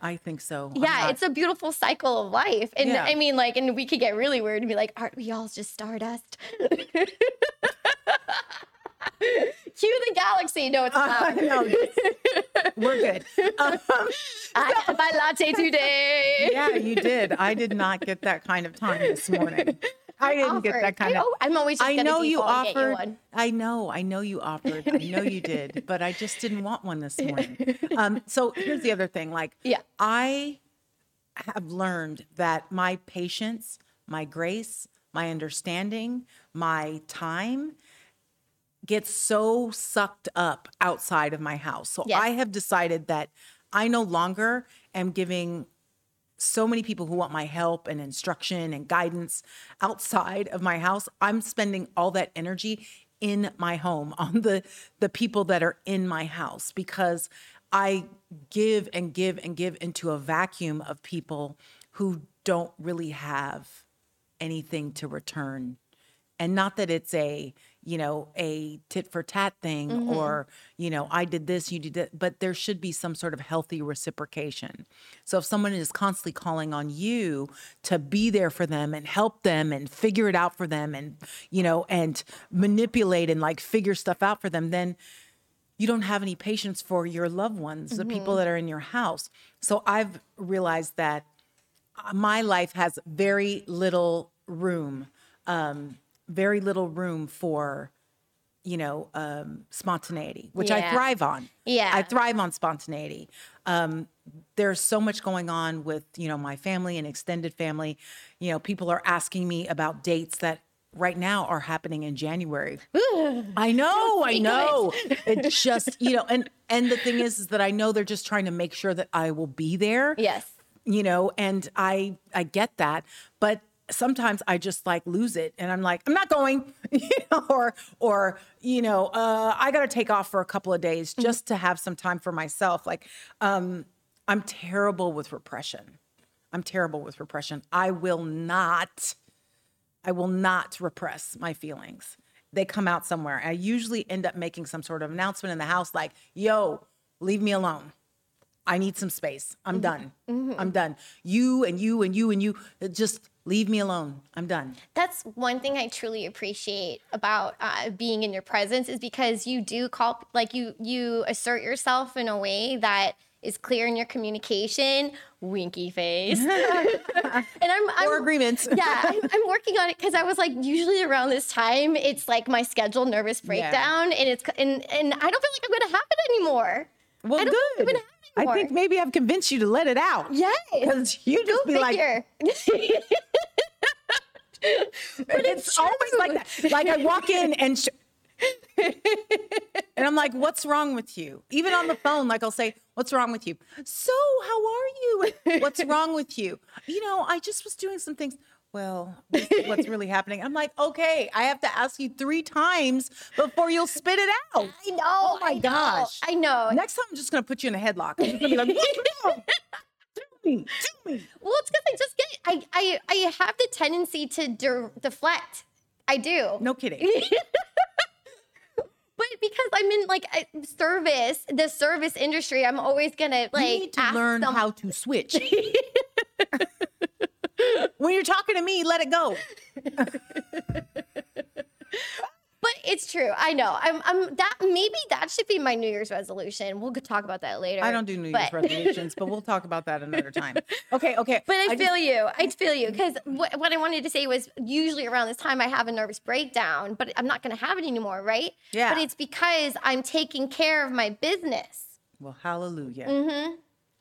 I 0.00 0.16
think 0.16 0.42
so. 0.42 0.70
Yeah, 0.74 1.08
it's 1.08 1.22
a 1.22 1.30
beautiful 1.30 1.72
cycle 1.72 2.26
of 2.26 2.32
life. 2.32 2.70
And 2.76 2.90
Yeah. 2.90 3.04
I 3.08 3.14
mean, 3.14 3.36
like, 3.36 3.56
and 3.56 3.74
we 3.74 3.86
could 3.86 4.00
get 4.00 4.14
really 4.16 4.42
weird 4.42 4.60
and 4.60 4.68
be 4.68 4.74
like, 4.74 4.92
aren't 4.98 5.16
we 5.16 5.30
all 5.30 5.48
just 5.48 5.72
stardust? 5.72 6.36
Cue 9.20 10.00
the 10.08 10.14
galaxy. 10.14 10.70
No, 10.70 10.84
it's 10.84 10.94
not. 10.94 11.36
know. 11.42 11.64
We're 12.76 12.96
good. 12.96 13.24
Um, 13.58 13.78
I 14.54 14.72
had 14.86 14.96
my 14.98 15.10
latte 15.16 15.52
today. 15.52 16.50
yeah, 16.52 16.68
you 16.70 16.94
did. 16.94 17.32
I 17.32 17.54
did 17.54 17.74
not 17.76 18.00
get 18.00 18.22
that 18.22 18.44
kind 18.44 18.66
of 18.66 18.76
time 18.76 19.00
this 19.00 19.28
morning. 19.28 19.78
I 20.20 20.36
didn't 20.36 20.60
get 20.62 20.80
that 20.80 20.96
kind 20.96 21.16
I, 21.16 21.20
of. 21.20 21.26
oh, 21.26 21.36
I'm 21.40 21.56
always 21.56 21.78
just 21.78 21.90
I 21.90 21.96
know 21.96 22.22
you 22.22 22.40
offered. 22.40 22.92
one. 22.92 23.18
I 23.32 23.50
know. 23.50 23.90
I 23.90 24.02
know 24.02 24.20
you 24.20 24.40
offered. 24.40 24.84
I 24.88 24.98
know 24.98 25.22
you 25.22 25.40
did, 25.40 25.82
but 25.86 26.02
I 26.02 26.12
just 26.12 26.40
didn't 26.40 26.62
want 26.62 26.84
one 26.84 27.00
this 27.00 27.20
morning. 27.20 27.76
Um, 27.96 28.22
so 28.26 28.52
here's 28.56 28.82
the 28.82 28.92
other 28.92 29.08
thing. 29.08 29.32
Like, 29.32 29.56
Yeah. 29.64 29.80
I 29.98 30.60
have 31.34 31.66
learned 31.66 32.26
that 32.36 32.70
my 32.70 32.96
patience, 33.06 33.78
my 34.06 34.24
grace, 34.24 34.86
my 35.12 35.30
understanding, 35.30 36.26
my 36.52 37.00
time 37.08 37.72
gets 38.84 39.10
so 39.10 39.70
sucked 39.70 40.28
up 40.34 40.68
outside 40.80 41.32
of 41.32 41.40
my 41.40 41.56
house. 41.56 41.90
So 41.90 42.04
Yes. 42.06 42.20
I 42.20 42.30
have 42.30 42.52
decided 42.52 43.06
that 43.06 43.30
I 43.72 43.88
no 43.88 44.02
longer 44.02 44.66
am 44.94 45.10
giving 45.10 45.66
so 46.36 46.66
many 46.66 46.82
people 46.82 47.06
who 47.06 47.14
want 47.14 47.32
my 47.32 47.44
help 47.46 47.88
and 47.88 48.00
instruction 48.00 48.72
and 48.72 48.88
guidance 48.88 49.42
outside 49.80 50.48
of 50.48 50.62
my 50.62 50.78
house. 50.78 51.08
I'm 51.20 51.40
spending 51.40 51.88
all 51.96 52.10
that 52.12 52.30
energy 52.36 52.86
in 53.20 53.50
my 53.56 53.76
home 53.76 54.14
on 54.18 54.42
the 54.42 54.62
the 55.00 55.08
people 55.08 55.44
that 55.44 55.62
are 55.62 55.78
in 55.84 56.06
my 56.06 56.24
house 56.24 56.72
because 56.72 57.28
I 57.72 58.04
give 58.50 58.88
and 58.92 59.12
give 59.12 59.38
and 59.42 59.56
give 59.56 59.76
into 59.80 60.10
a 60.10 60.18
vacuum 60.18 60.80
of 60.82 61.02
people 61.02 61.58
who 61.92 62.22
don't 62.44 62.72
really 62.78 63.10
have 63.10 63.84
anything 64.40 64.92
to 64.92 65.08
return 65.08 65.78
and 66.38 66.54
not 66.54 66.76
that 66.76 66.90
it's 66.90 67.14
a 67.14 67.54
you 67.84 67.98
know 67.98 68.28
a 68.36 68.80
tit 68.88 69.10
for 69.10 69.22
tat 69.22 69.54
thing 69.62 69.90
Mm-hmm. 69.90 70.12
or 70.14 70.46
you 70.76 70.90
know 70.90 71.06
i 71.10 71.24
did 71.24 71.46
this 71.46 71.70
you 71.72 71.78
did 71.78 71.94
that 71.94 72.18
but 72.18 72.40
there 72.40 72.54
should 72.54 72.80
be 72.80 72.92
some 72.92 73.14
sort 73.14 73.34
of 73.34 73.40
healthy 73.40 73.80
reciprocation 73.82 74.86
so 75.24 75.38
if 75.38 75.44
someone 75.44 75.72
is 75.72 75.92
constantly 75.92 76.32
calling 76.32 76.72
on 76.74 76.90
you 76.90 77.48
to 77.82 77.98
be 77.98 78.30
there 78.30 78.50
for 78.50 78.66
them 78.66 78.94
and 78.94 79.06
help 79.06 79.42
them 79.42 79.72
and 79.72 79.90
figure 79.90 80.28
it 80.28 80.34
out 80.34 80.56
for 80.56 80.66
them 80.66 80.94
and 80.94 81.16
you 81.50 81.62
know 81.62 81.84
and 81.88 82.24
manipulate 82.50 83.28
and 83.30 83.40
like 83.40 83.60
figure 83.60 83.94
stuff 83.94 84.22
out 84.22 84.40
for 84.40 84.48
them 84.50 84.70
then 84.70 84.96
you 85.76 85.86
don't 85.86 86.02
have 86.02 86.22
any 86.22 86.36
patience 86.36 86.80
for 86.80 87.04
your 87.04 87.28
loved 87.28 87.58
ones, 87.58 87.96
the 87.96 88.04
Mm-hmm. 88.04 88.14
people 88.14 88.36
that 88.36 88.46
are 88.46 88.56
in 88.56 88.68
your 88.68 88.78
house. 88.78 89.28
So 89.60 89.82
I've 89.86 90.20
realized 90.36 90.96
that 90.96 91.26
uh, 91.98 92.12
my 92.14 92.42
life 92.42 92.74
has 92.74 92.98
very 93.06 93.64
little 93.66 94.30
room, 94.46 95.08
um, 95.48 95.98
very 96.28 96.60
little 96.60 96.88
room 96.88 97.26
for, 97.26 97.90
you 98.64 98.76
know, 98.76 99.08
um, 99.14 99.66
spontaneity, 99.70 100.50
which 100.52 100.70
I 100.70 100.90
thrive 100.90 101.22
on. 101.22 101.48
Yeah. 101.64 101.90
I 101.92 102.02
thrive 102.02 102.38
on 102.38 102.52
spontaneity. 102.52 103.28
Um, 103.66 104.08
there's 104.56 104.80
so 104.80 105.00
much 105.00 105.22
going 105.22 105.50
on 105.50 105.84
with, 105.84 106.04
you 106.16 106.28
know, 106.28 106.38
my 106.38 106.56
family 106.56 106.96
and 106.96 107.06
extended 107.06 107.52
family. 107.54 107.98
You 108.40 108.52
know, 108.52 108.58
people 108.58 108.90
are 108.90 109.02
asking 109.04 109.46
me 109.46 109.66
about 109.68 110.02
dates 110.02 110.38
that 110.38 110.60
right 110.96 111.18
now 111.18 111.44
are 111.46 111.60
happening 111.60 112.04
in 112.04 112.16
January. 112.16 112.78
I 112.94 113.72
know, 113.74 114.24
I 114.24 114.38
know. 114.38 114.92
It's 115.26 115.62
just, 115.62 115.96
you 116.00 116.16
know, 116.16 116.24
and 116.28 116.48
and 116.68 116.90
the 116.90 116.96
thing 116.96 117.18
is 117.18 117.38
is 117.38 117.46
that 117.48 117.60
I 117.60 117.70
know 117.70 117.92
they're 117.92 118.04
just 118.04 118.26
trying 118.26 118.44
to 118.46 118.50
make 118.50 118.72
sure 118.72 118.94
that 118.94 119.08
I 119.12 119.30
will 119.32 119.46
be 119.46 119.76
there. 119.76 120.14
Yes. 120.18 120.50
You 120.84 121.02
know, 121.02 121.30
and 121.36 121.68
I 121.76 122.18
I 122.34 122.42
get 122.44 122.76
that, 122.76 123.04
but 123.40 123.60
sometimes 123.90 124.42
I 124.46 124.58
just 124.58 124.86
like 124.86 125.02
lose 125.06 125.36
it 125.36 125.54
and 125.58 125.70
I'm 125.70 125.82
like, 125.82 126.02
I'm 126.06 126.14
not 126.14 126.28
going, 126.28 126.72
you 126.90 127.08
know, 127.30 127.44
or 127.48 127.74
or 128.00 128.38
you 128.60 128.82
know, 128.82 129.06
uh 129.06 129.54
I 129.58 129.70
got 129.70 129.80
to 129.80 129.88
take 129.88 130.10
off 130.10 130.30
for 130.30 130.40
a 130.40 130.44
couple 130.44 130.72
of 130.72 130.80
days 130.80 131.14
just 131.14 131.46
to 131.46 131.56
have 131.56 131.78
some 131.78 131.96
time 131.96 132.18
for 132.18 132.32
myself. 132.32 132.86
Like 132.86 133.06
um 133.40 133.84
I'm 134.26 134.42
terrible 134.42 135.12
with 135.12 135.32
repression. 135.32 135.98
I'm 136.52 136.62
terrible 136.62 137.00
with 137.02 137.20
repression. 137.20 137.62
I 137.72 137.90
will 137.90 138.24
not 138.24 139.14
I 140.04 140.12
will 140.12 140.28
not 140.28 140.80
repress 140.80 141.36
my 141.38 141.52
feelings. 141.52 142.16
they 142.52 142.64
come 142.64 142.86
out 142.86 143.04
somewhere. 143.04 143.42
I 143.44 143.50
usually 143.50 144.08
end 144.08 144.24
up 144.26 144.36
making 144.36 144.66
some 144.66 144.82
sort 144.82 145.02
of 145.02 145.10
announcement 145.10 145.50
in 145.52 145.58
the 145.58 145.64
house 145.64 145.94
like, 145.94 146.12
yo, 146.34 146.86
leave 147.20 147.42
me 147.42 147.52
alone. 147.52 147.92
I 148.66 148.78
need 148.78 148.96
some 148.96 149.10
space. 149.10 149.56
I'm 149.64 149.74
mm-hmm. 149.74 149.82
done. 149.82 150.12
Mm-hmm. 150.28 150.60
I'm 150.60 150.70
done. 150.70 150.96
You 151.22 151.64
and 151.64 151.78
you 151.78 152.02
and 152.02 152.14
you 152.16 152.30
and 152.30 152.42
you 152.42 152.56
uh, 152.82 152.88
just 152.88 153.28
leave 153.44 153.68
me 153.68 153.78
alone. 153.78 154.22
I'm 154.34 154.46
done. 154.46 154.76
That's 154.94 155.22
one 155.22 155.60
thing 155.60 155.76
I 155.76 155.88
truly 155.88 156.26
appreciate 156.26 157.02
about 157.12 157.54
uh, 157.60 157.90
being 157.90 158.22
in 158.22 158.32
your 158.32 158.42
presence 158.42 158.88
is 158.88 158.98
because 158.98 159.46
you 159.46 159.60
do 159.60 159.88
call 159.88 160.22
like 160.32 160.54
you 160.54 160.74
you 160.80 161.24
assert 161.28 161.62
yourself 161.62 162.16
in 162.16 162.28
a 162.28 162.38
way 162.38 162.76
that 162.76 163.12
is 163.42 163.58
clear 163.58 163.86
in 163.86 163.96
your 163.96 164.06
communication. 164.06 165.12
Winky 165.40 165.90
face, 165.90 166.40
and 166.40 166.48
I'm, 167.62 167.90
I'm 167.96 168.08
Or 168.08 168.16
agreements. 168.16 168.66
yeah, 168.74 169.02
I'm, 169.04 169.20
I'm 169.30 169.46
working 169.46 169.74
on 169.74 169.90
it 169.90 169.98
because 169.98 170.14
I 170.14 170.22
was 170.22 170.38
like, 170.38 170.52
usually 170.62 171.02
around 171.02 171.28
this 171.28 171.48
time, 171.48 171.96
it's 171.96 172.28
like 172.28 172.48
my 172.48 172.62
schedule 172.62 173.04
nervous 173.04 173.42
breakdown, 173.42 174.10
and 174.14 174.26
it's 174.26 174.42
and 174.56 174.90
and 174.90 175.12
I 175.12 175.30
don't 175.30 175.42
feel 175.42 175.50
like 175.52 175.64
I'm 175.64 175.78
gonna 175.78 175.92
have 175.92 176.06
it 176.10 176.32
anymore. 176.32 176.88
Well, 177.24 177.40
I 177.40 177.44
don't 177.44 177.76
think 177.76 177.90
I'm 177.90 177.94
good. 177.94 178.02
Gonna 178.36 178.48
have 178.48 178.56
it 178.56 178.60
I 178.60 178.62
think 178.62 178.72
maybe 178.72 178.98
I've 178.98 179.12
convinced 179.12 179.50
you 179.50 179.58
to 179.60 179.66
let 179.66 179.86
it 179.86 179.96
out. 179.96 180.26
Yes. 180.32 180.56
Because 180.72 181.18
you 181.24 181.44
just 181.46 181.64
Go 181.66 181.72
be 181.72 181.78
like, 181.78 181.96
figure. 181.96 182.24
it's, 184.62 185.78
always 185.78 186.14
like 186.18 186.34
that. 186.34 186.46
Like 186.70 186.88
I 186.88 186.96
walk 186.98 187.30
in 187.30 187.52
and 187.60 187.78
sh- 187.78 187.88
and 189.96 190.06
I'm 190.06 190.16
like, 190.16 190.34
"What's 190.34 190.66
wrong 190.66 190.94
with 190.94 191.16
you?" 191.16 191.42
Even 191.50 191.72
on 191.72 191.86
the 191.86 191.94
phone, 191.94 192.26
like 192.28 192.42
I'll 192.42 192.50
say, 192.50 192.74
"What's 192.94 193.12
wrong 193.12 193.30
with 193.30 193.46
you?" 193.46 193.56
So, 193.84 194.12
how 194.42 194.66
are 194.66 194.88
you? 195.02 195.60
What's 195.60 195.84
wrong 195.84 196.14
with 196.14 196.36
you? 196.36 196.58
You 196.86 197.00
know, 197.00 197.22
I 197.22 197.38
just 197.38 197.64
was 197.64 197.76
doing 197.76 197.98
some 197.98 198.16
things. 198.16 198.36
Well, 198.74 199.14
what's 199.66 199.86
really 199.86 200.08
happening? 200.08 200.42
I'm 200.42 200.52
like, 200.52 200.72
okay, 200.76 201.30
I 201.32 201.44
have 201.44 201.60
to 201.60 201.78
ask 201.78 202.00
you 202.00 202.08
three 202.08 202.42
times 202.42 203.08
before 203.36 203.70
you'll 203.70 203.86
spit 203.86 204.18
it 204.18 204.28
out. 204.56 204.68
I 204.86 204.90
know. 204.90 204.98
Oh 205.04 205.38
my 205.40 205.50
I 205.50 205.54
know, 205.54 205.60
gosh. 205.60 206.20
I 206.26 206.34
know. 206.34 206.70
Next 206.72 206.96
time, 206.96 207.04
I'm 207.08 207.16
just 207.16 207.30
gonna 207.30 207.44
put 207.44 207.62
you 207.62 207.68
in 207.68 207.76
a 207.76 207.78
headlock. 207.78 208.14
I'm 208.18 208.24
just 208.26 208.40
gonna 208.40 208.48
be 208.48 208.56
like, 208.56 208.68
"What's 208.68 209.24
wrong? 209.24 209.42
Tell 210.16 210.24
me, 210.44 210.66
tell 210.80 211.12
me." 211.12 211.26
Well, 211.40 211.52
it's 211.60 211.70
because 211.70 211.84
I 211.86 211.96
just 211.96 212.16
get 212.16 212.38
I 212.46 212.62
I 212.72 212.98
I 213.08 213.14
have 213.38 213.56
the 213.56 213.68
tendency 213.70 214.26
to 214.26 214.48
de- 214.48 214.90
deflect. 215.00 215.62
I 216.08 216.16
do. 216.16 216.58
No 216.60 216.74
kidding. 216.74 217.08
But 219.16 219.28
because 219.40 219.68
I'm 219.72 219.86
in 219.92 220.06
like 220.08 220.24
a 220.34 220.66
service, 220.66 221.44
the 221.48 221.68
service 221.68 222.16
industry, 222.16 222.66
I'm 222.66 222.80
always 222.80 223.14
gonna 223.14 223.48
like 223.52 223.68
you 223.68 223.78
need 223.78 223.92
to 223.92 224.10
learn 224.12 224.42
some- 224.42 224.54
how 224.54 224.70
to 224.72 224.92
switch. 224.92 225.36
when 228.04 228.14
you're 228.14 228.22
talking 228.22 228.54
to 228.56 228.62
me, 228.62 228.84
let 228.84 229.00
it 229.00 229.10
go. 229.10 229.36
But 232.60 232.72
it's 232.82 233.12
true. 233.12 233.30
I 233.36 233.52
know. 233.52 233.76
I'm. 233.78 234.00
I'm. 234.06 234.34
That 234.36 234.54
maybe 234.62 234.94
that 235.10 235.30
should 235.30 235.46
be 235.46 235.58
my 235.58 235.74
New 235.74 235.86
Year's 235.86 236.10
resolution. 236.10 236.80
We'll 236.80 236.94
talk 236.94 237.22
about 237.24 237.42
that 237.42 237.60
later. 237.60 237.84
I 237.84 237.90
don't 237.90 238.06
do 238.06 238.16
New 238.16 238.30
Year's 238.30 238.48
but- 238.50 238.52
resolutions, 238.54 239.14
but 239.14 239.28
we'll 239.28 239.42
talk 239.42 239.64
about 239.66 239.84
that 239.84 240.02
another 240.02 240.30
time. 240.30 240.56
Okay, 240.92 241.14
okay. 241.16 241.42
But 241.46 241.56
I, 241.56 241.66
just- 241.74 241.78
feel 241.82 241.96
you. 241.96 242.28
I 242.38 242.48
feel 242.48 242.72
you 242.72 242.90
because 242.90 243.14
what, 243.24 243.58
what 243.58 243.72
I 243.72 243.76
wanted 243.76 244.02
to 244.04 244.10
say 244.10 244.26
was 244.26 244.48
usually 244.56 245.06
around 245.06 245.26
this 245.26 245.36
time 245.36 245.60
I 245.60 245.66
have 245.66 245.88
a 245.88 245.92
nervous 245.92 246.18
breakdown, 246.20 246.94
but 246.94 247.12
I'm 247.16 247.26
not 247.26 247.42
going 247.42 247.54
to 247.54 247.62
have 247.62 247.76
it 247.78 247.84
anymore, 247.84 248.22
right? 248.22 248.52
Yeah. 248.72 248.94
But 248.94 249.02
it's 249.02 249.14
because 249.14 249.76
I'm 249.82 250.02
taking 250.02 250.48
care 250.48 250.86
of 250.86 250.92
my 250.92 251.10
business. 251.10 251.98
well, 252.20 252.36
hallelujah. 252.42 253.06
Mm-hmm. 253.08 253.54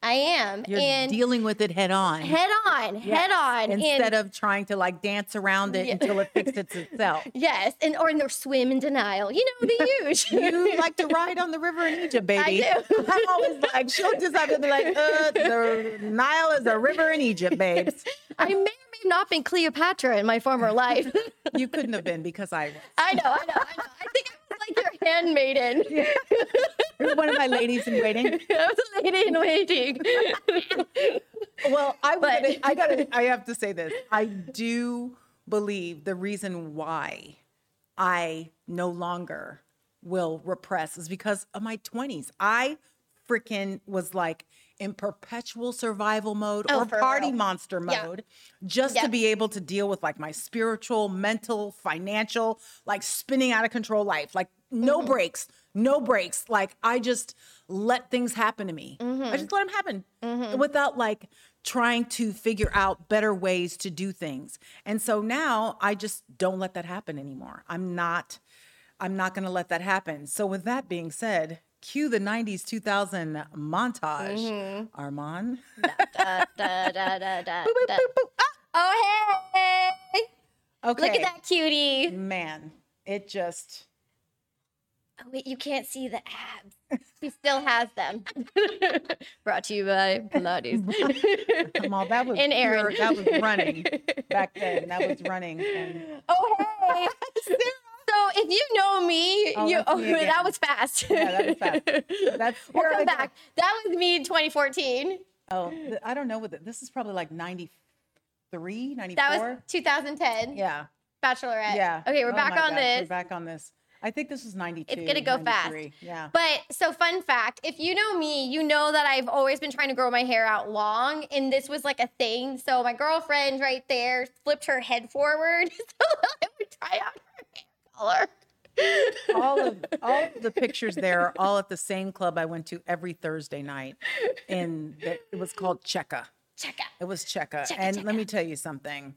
I 0.03 0.13
am, 0.13 0.65
You're 0.67 0.79
and 0.79 1.09
dealing 1.09 1.43
with 1.43 1.61
it 1.61 1.71
head 1.71 1.89
on. 1.91 2.21
head 2.21 2.49
on, 2.67 2.95
head 2.97 3.31
on, 3.31 3.71
Instead 3.71 4.13
and 4.13 4.15
of 4.15 4.31
trying 4.33 4.65
to 4.65 4.75
like 4.75 5.01
dance 5.01 5.35
around 5.35 5.75
it 5.77 5.87
Yeah. 5.87 5.93
until 5.93 6.19
it 6.19 6.29
fixes 6.33 6.75
itself. 6.75 7.25
yes, 7.33 7.73
and 7.81 7.95
or 7.97 8.09
in 8.09 8.17
their 8.17 8.27
swim 8.29 8.69
in 8.71 8.79
denial. 8.79 9.31
You 9.31 9.45
know 9.61 9.67
the 9.67 9.87
usual. 10.09 10.41
You 10.41 10.77
like 10.77 10.97
to 10.97 11.07
ride 11.07 11.39
on 11.39 11.51
the 11.51 11.59
river 11.59 11.87
in 11.87 12.01
Egypt, 12.05 12.27
baby. 12.27 12.65
I 12.65 12.83
do. 12.89 13.05
I'm 13.07 13.27
always 13.29 13.63
like, 13.73 13.89
she'll 13.89 14.11
just 14.19 14.35
have 14.35 14.49
to 14.49 14.59
be 14.59 14.69
like, 14.69 14.87
uh, 14.87 15.31
the 15.31 15.97
Nile 16.01 16.51
is 16.59 16.65
a 16.65 16.77
river 16.77 17.09
in 17.11 17.21
Egypt, 17.21 17.57
babes. 17.57 18.03
I 18.37 18.47
may 18.49 18.55
or 18.55 18.57
may 18.57 18.69
not 19.05 19.29
been 19.29 19.43
Cleopatra 19.43 20.17
in 20.17 20.25
my 20.25 20.39
former 20.39 20.71
life. 20.73 21.11
You 21.55 21.67
couldn't 21.69 21.93
have 21.93 22.03
been 22.03 22.23
because 22.23 22.51
I 22.51 22.65
was. 22.65 22.73
I 22.97 23.13
know, 23.13 23.21
I 23.25 23.45
know, 23.45 23.53
I 23.55 23.77
know. 23.77 23.83
I 24.01 24.05
think 24.13 24.27
I 24.29 24.35
like 24.67 24.77
your 24.77 24.91
handmaiden. 25.09 25.83
You're 26.99 27.15
one 27.15 27.29
of 27.29 27.37
my 27.37 27.47
ladies 27.47 27.87
in 27.87 28.01
waiting. 28.01 28.27
I 28.49 28.67
was 28.67 28.77
a 28.97 29.03
lady 29.03 29.27
in 29.27 29.39
waiting. 29.39 29.99
Well, 31.69 31.95
I 32.03 32.17
But- 32.17 32.41
but, 32.41 32.57
I 32.63 32.73
gotta 32.75 33.07
I 33.15 33.23
have 33.23 33.45
to 33.45 33.55
say 33.55 33.71
this. 33.71 33.93
I 34.11 34.25
do 34.25 35.15
believe 35.47 36.03
the 36.03 36.15
reason 36.15 36.75
why 36.75 37.37
I 37.97 38.49
no 38.67 38.89
longer 38.89 39.61
will 40.01 40.41
repress 40.43 40.97
is 40.97 41.07
because 41.07 41.45
of 41.53 41.61
my 41.63 41.77
20s. 41.77 42.31
I 42.39 42.77
freaking 43.29 43.79
was 43.85 44.13
like 44.13 44.45
in 44.79 44.93
perpetual 44.93 45.71
survival 45.71 46.35
mode 46.35 46.65
Oh, 46.69 46.81
or 46.81 46.85
party 46.85 47.27
real. 47.27 47.35
monster 47.35 47.81
Yeah. 47.89 48.05
mode 48.05 48.23
just 48.65 48.95
Yeah. 48.95 49.03
to 49.03 49.09
be 49.09 49.25
able 49.27 49.49
to 49.49 49.61
deal 49.61 49.87
with 49.87 50.01
like 50.03 50.19
my 50.19 50.31
spiritual, 50.31 51.09
mental, 51.09 51.71
financial, 51.71 52.59
like 52.85 53.03
spinning 53.03 53.51
out 53.51 53.65
of 53.65 53.71
control 53.71 54.03
life. 54.03 54.33
Like 54.35 54.49
no 54.71 54.99
Mm-hmm. 54.99 55.07
breaks, 55.07 55.47
no 55.75 56.01
breaks. 56.01 56.49
Like 56.49 56.75
I 56.81 56.99
just 56.99 57.35
let 57.67 58.09
things 58.09 58.33
happen 58.33 58.67
to 58.67 58.73
me. 58.73 58.97
Mm-hmm. 58.99 59.23
I 59.23 59.37
just 59.37 59.51
let 59.51 59.67
them 59.67 59.75
happen 59.75 60.57
without 60.57 60.97
like 60.97 61.29
trying 61.63 62.05
to 62.05 62.33
figure 62.33 62.71
out 62.73 63.07
better 63.07 63.33
ways 63.33 63.77
to 63.77 63.89
do 63.89 64.11
things. 64.11 64.57
And 64.85 65.01
so 65.01 65.21
now 65.21 65.77
I 65.79 65.95
just 65.95 66.23
don't 66.37 66.59
let 66.59 66.73
that 66.73 66.85
happen 66.85 67.17
anymore. 67.19 67.63
I'm 67.69 67.95
not 67.95 68.39
I'm 68.99 69.15
not 69.17 69.33
going 69.33 69.43
to 69.43 69.49
let 69.51 69.69
that 69.69 69.81
happen. 69.81 70.27
So 70.27 70.45
with 70.45 70.63
that 70.65 70.87
being 70.87 71.11
said, 71.11 71.59
cue 71.83 72.09
the 72.09 72.19
90s 72.19 72.65
2000 72.65 73.43
montage. 73.55 74.39
Mm-hmm. 74.39 74.85
Armand. 74.95 75.59
da, 75.81 76.45
da, 76.57 76.89
da, 76.89 76.89
da, 76.89 77.19
da, 77.19 77.63
da. 77.87 77.97
Oh 78.73 79.49
hey! 79.53 79.89
Okay. 80.85 81.01
Look 81.01 81.15
at 81.15 81.21
that 81.21 81.43
cutie. 81.43 82.09
Man, 82.09 82.71
it 83.05 83.27
just 83.27 83.85
Oh, 85.21 85.29
wait, 85.31 85.45
you 85.45 85.55
can't 85.55 85.85
see 85.85 86.07
the 86.07 86.17
abs. 86.17 87.01
He 87.21 87.29
still 87.29 87.61
has 87.61 87.87
them. 87.95 88.23
Brought 89.43 89.63
to 89.65 89.75
you 89.75 89.85
by 89.85 90.23
Pilates. 90.33 90.81
come 91.81 91.93
on, 91.93 92.09
that 92.09 92.25
was 92.25 92.39
And 92.39 92.51
Aaron. 92.51 92.87
pure- 92.87 92.97
that 92.97 93.15
was 93.15 93.41
running 93.41 93.85
back 94.29 94.53
then. 94.55 94.89
That 94.89 95.07
was 95.07 95.21
running. 95.21 95.61
And 95.61 96.03
oh 96.27 96.55
hey! 96.93 97.07
So 97.45 98.41
if 98.41 98.49
you 98.51 98.67
know 98.73 99.02
me, 99.13 99.53
Oh, 99.55 99.67
you 99.67 99.81
oh, 99.87 99.97
me 99.97 100.11
that 100.33 100.43
was 100.43 100.57
fast. 100.57 101.05
Yeah, 101.09 101.31
that 101.31 101.45
was 101.47 101.57
fast. 101.57 101.81
That's 102.37 102.57
We'll 102.73 102.91
come 102.91 103.05
back. 103.05 103.31
That 103.55 103.81
was 103.85 103.95
me 103.97 104.15
in 104.17 104.23
2014. 104.23 105.19
Oh, 105.51 105.71
I 106.03 106.13
don't 106.13 106.27
know 106.27 106.39
what 106.39 106.51
the, 106.51 106.57
this 106.59 106.81
is 106.81 106.89
probably 106.89 107.13
like 107.13 107.31
93, 107.31 108.95
94. 108.95 109.15
That 109.15 109.39
was 109.39 109.57
2010. 109.67 110.57
yeah. 110.57 110.85
Bachelorette. 111.23 111.75
Yeah. 111.75 112.03
Okay, 112.05 112.25
we're 112.25 112.31
Oh 112.31 112.35
back 112.35 112.51
on 112.51 112.57
gosh, 112.57 112.71
We're 112.71 112.99
this. 112.99 113.09
back 113.09 113.31
on 113.31 113.45
this. 113.45 113.71
I 114.05 114.11
think 114.11 114.27
this 114.27 114.43
was 114.43 114.55
92. 114.55 114.93
It's 114.93 115.07
gonna 115.07 115.21
go 115.21 115.41
fast. 115.41 115.73
Yeah. 116.01 116.27
But 116.33 116.59
so 116.69 116.91
fun 116.91 117.21
fact, 117.21 117.61
if 117.63 117.79
you 117.79 117.95
know 117.95 118.17
me, 118.17 118.47
you 118.47 118.61
know 118.61 118.91
that 118.91 119.05
I've 119.05 119.29
always 119.29 119.61
been 119.61 119.71
trying 119.71 119.87
to 119.87 119.95
grow 119.95 120.11
my 120.11 120.23
hair 120.23 120.45
out 120.45 120.69
long 120.69 121.23
and 121.31 121.51
this 121.53 121.69
was 121.69 121.85
like 121.85 122.01
a 122.01 122.09
thing. 122.19 122.57
So 122.57 122.83
my 122.83 122.91
girlfriend 122.91 123.61
right 123.61 123.83
there 123.87 124.27
flipped 124.43 124.65
her 124.65 124.81
head 124.81 125.09
forward 125.09 125.69
so 125.71 126.05
I 126.43 126.47
would 126.59 126.71
try 126.81 126.97
out 126.97 127.13
her 127.37 127.45
hair 127.55 127.63
color. 127.95 128.27
All 129.35 129.59
of 129.59 129.85
all 130.01 130.23
of 130.23 130.41
the 130.41 130.51
pictures 130.51 130.95
there 130.95 131.21
are 131.21 131.33
all 131.37 131.57
at 131.57 131.69
the 131.69 131.77
same 131.77 132.11
club 132.11 132.37
I 132.37 132.45
went 132.45 132.65
to 132.67 132.81
every 132.87 133.13
Thursday 133.13 133.61
night. 133.61 133.95
And 134.49 134.95
it 135.01 135.37
was 135.37 135.53
called 135.53 135.83
Cheka. 135.83 136.25
Check 136.57 136.79
out. 136.79 136.87
It 136.99 137.05
was 137.05 137.25
Cheka. 137.25 137.67
Cheka, 137.67 137.75
and 137.77 138.03
let 138.03 138.15
me 138.15 138.25
tell 138.25 138.45
you 138.45 138.55
something. 138.55 139.15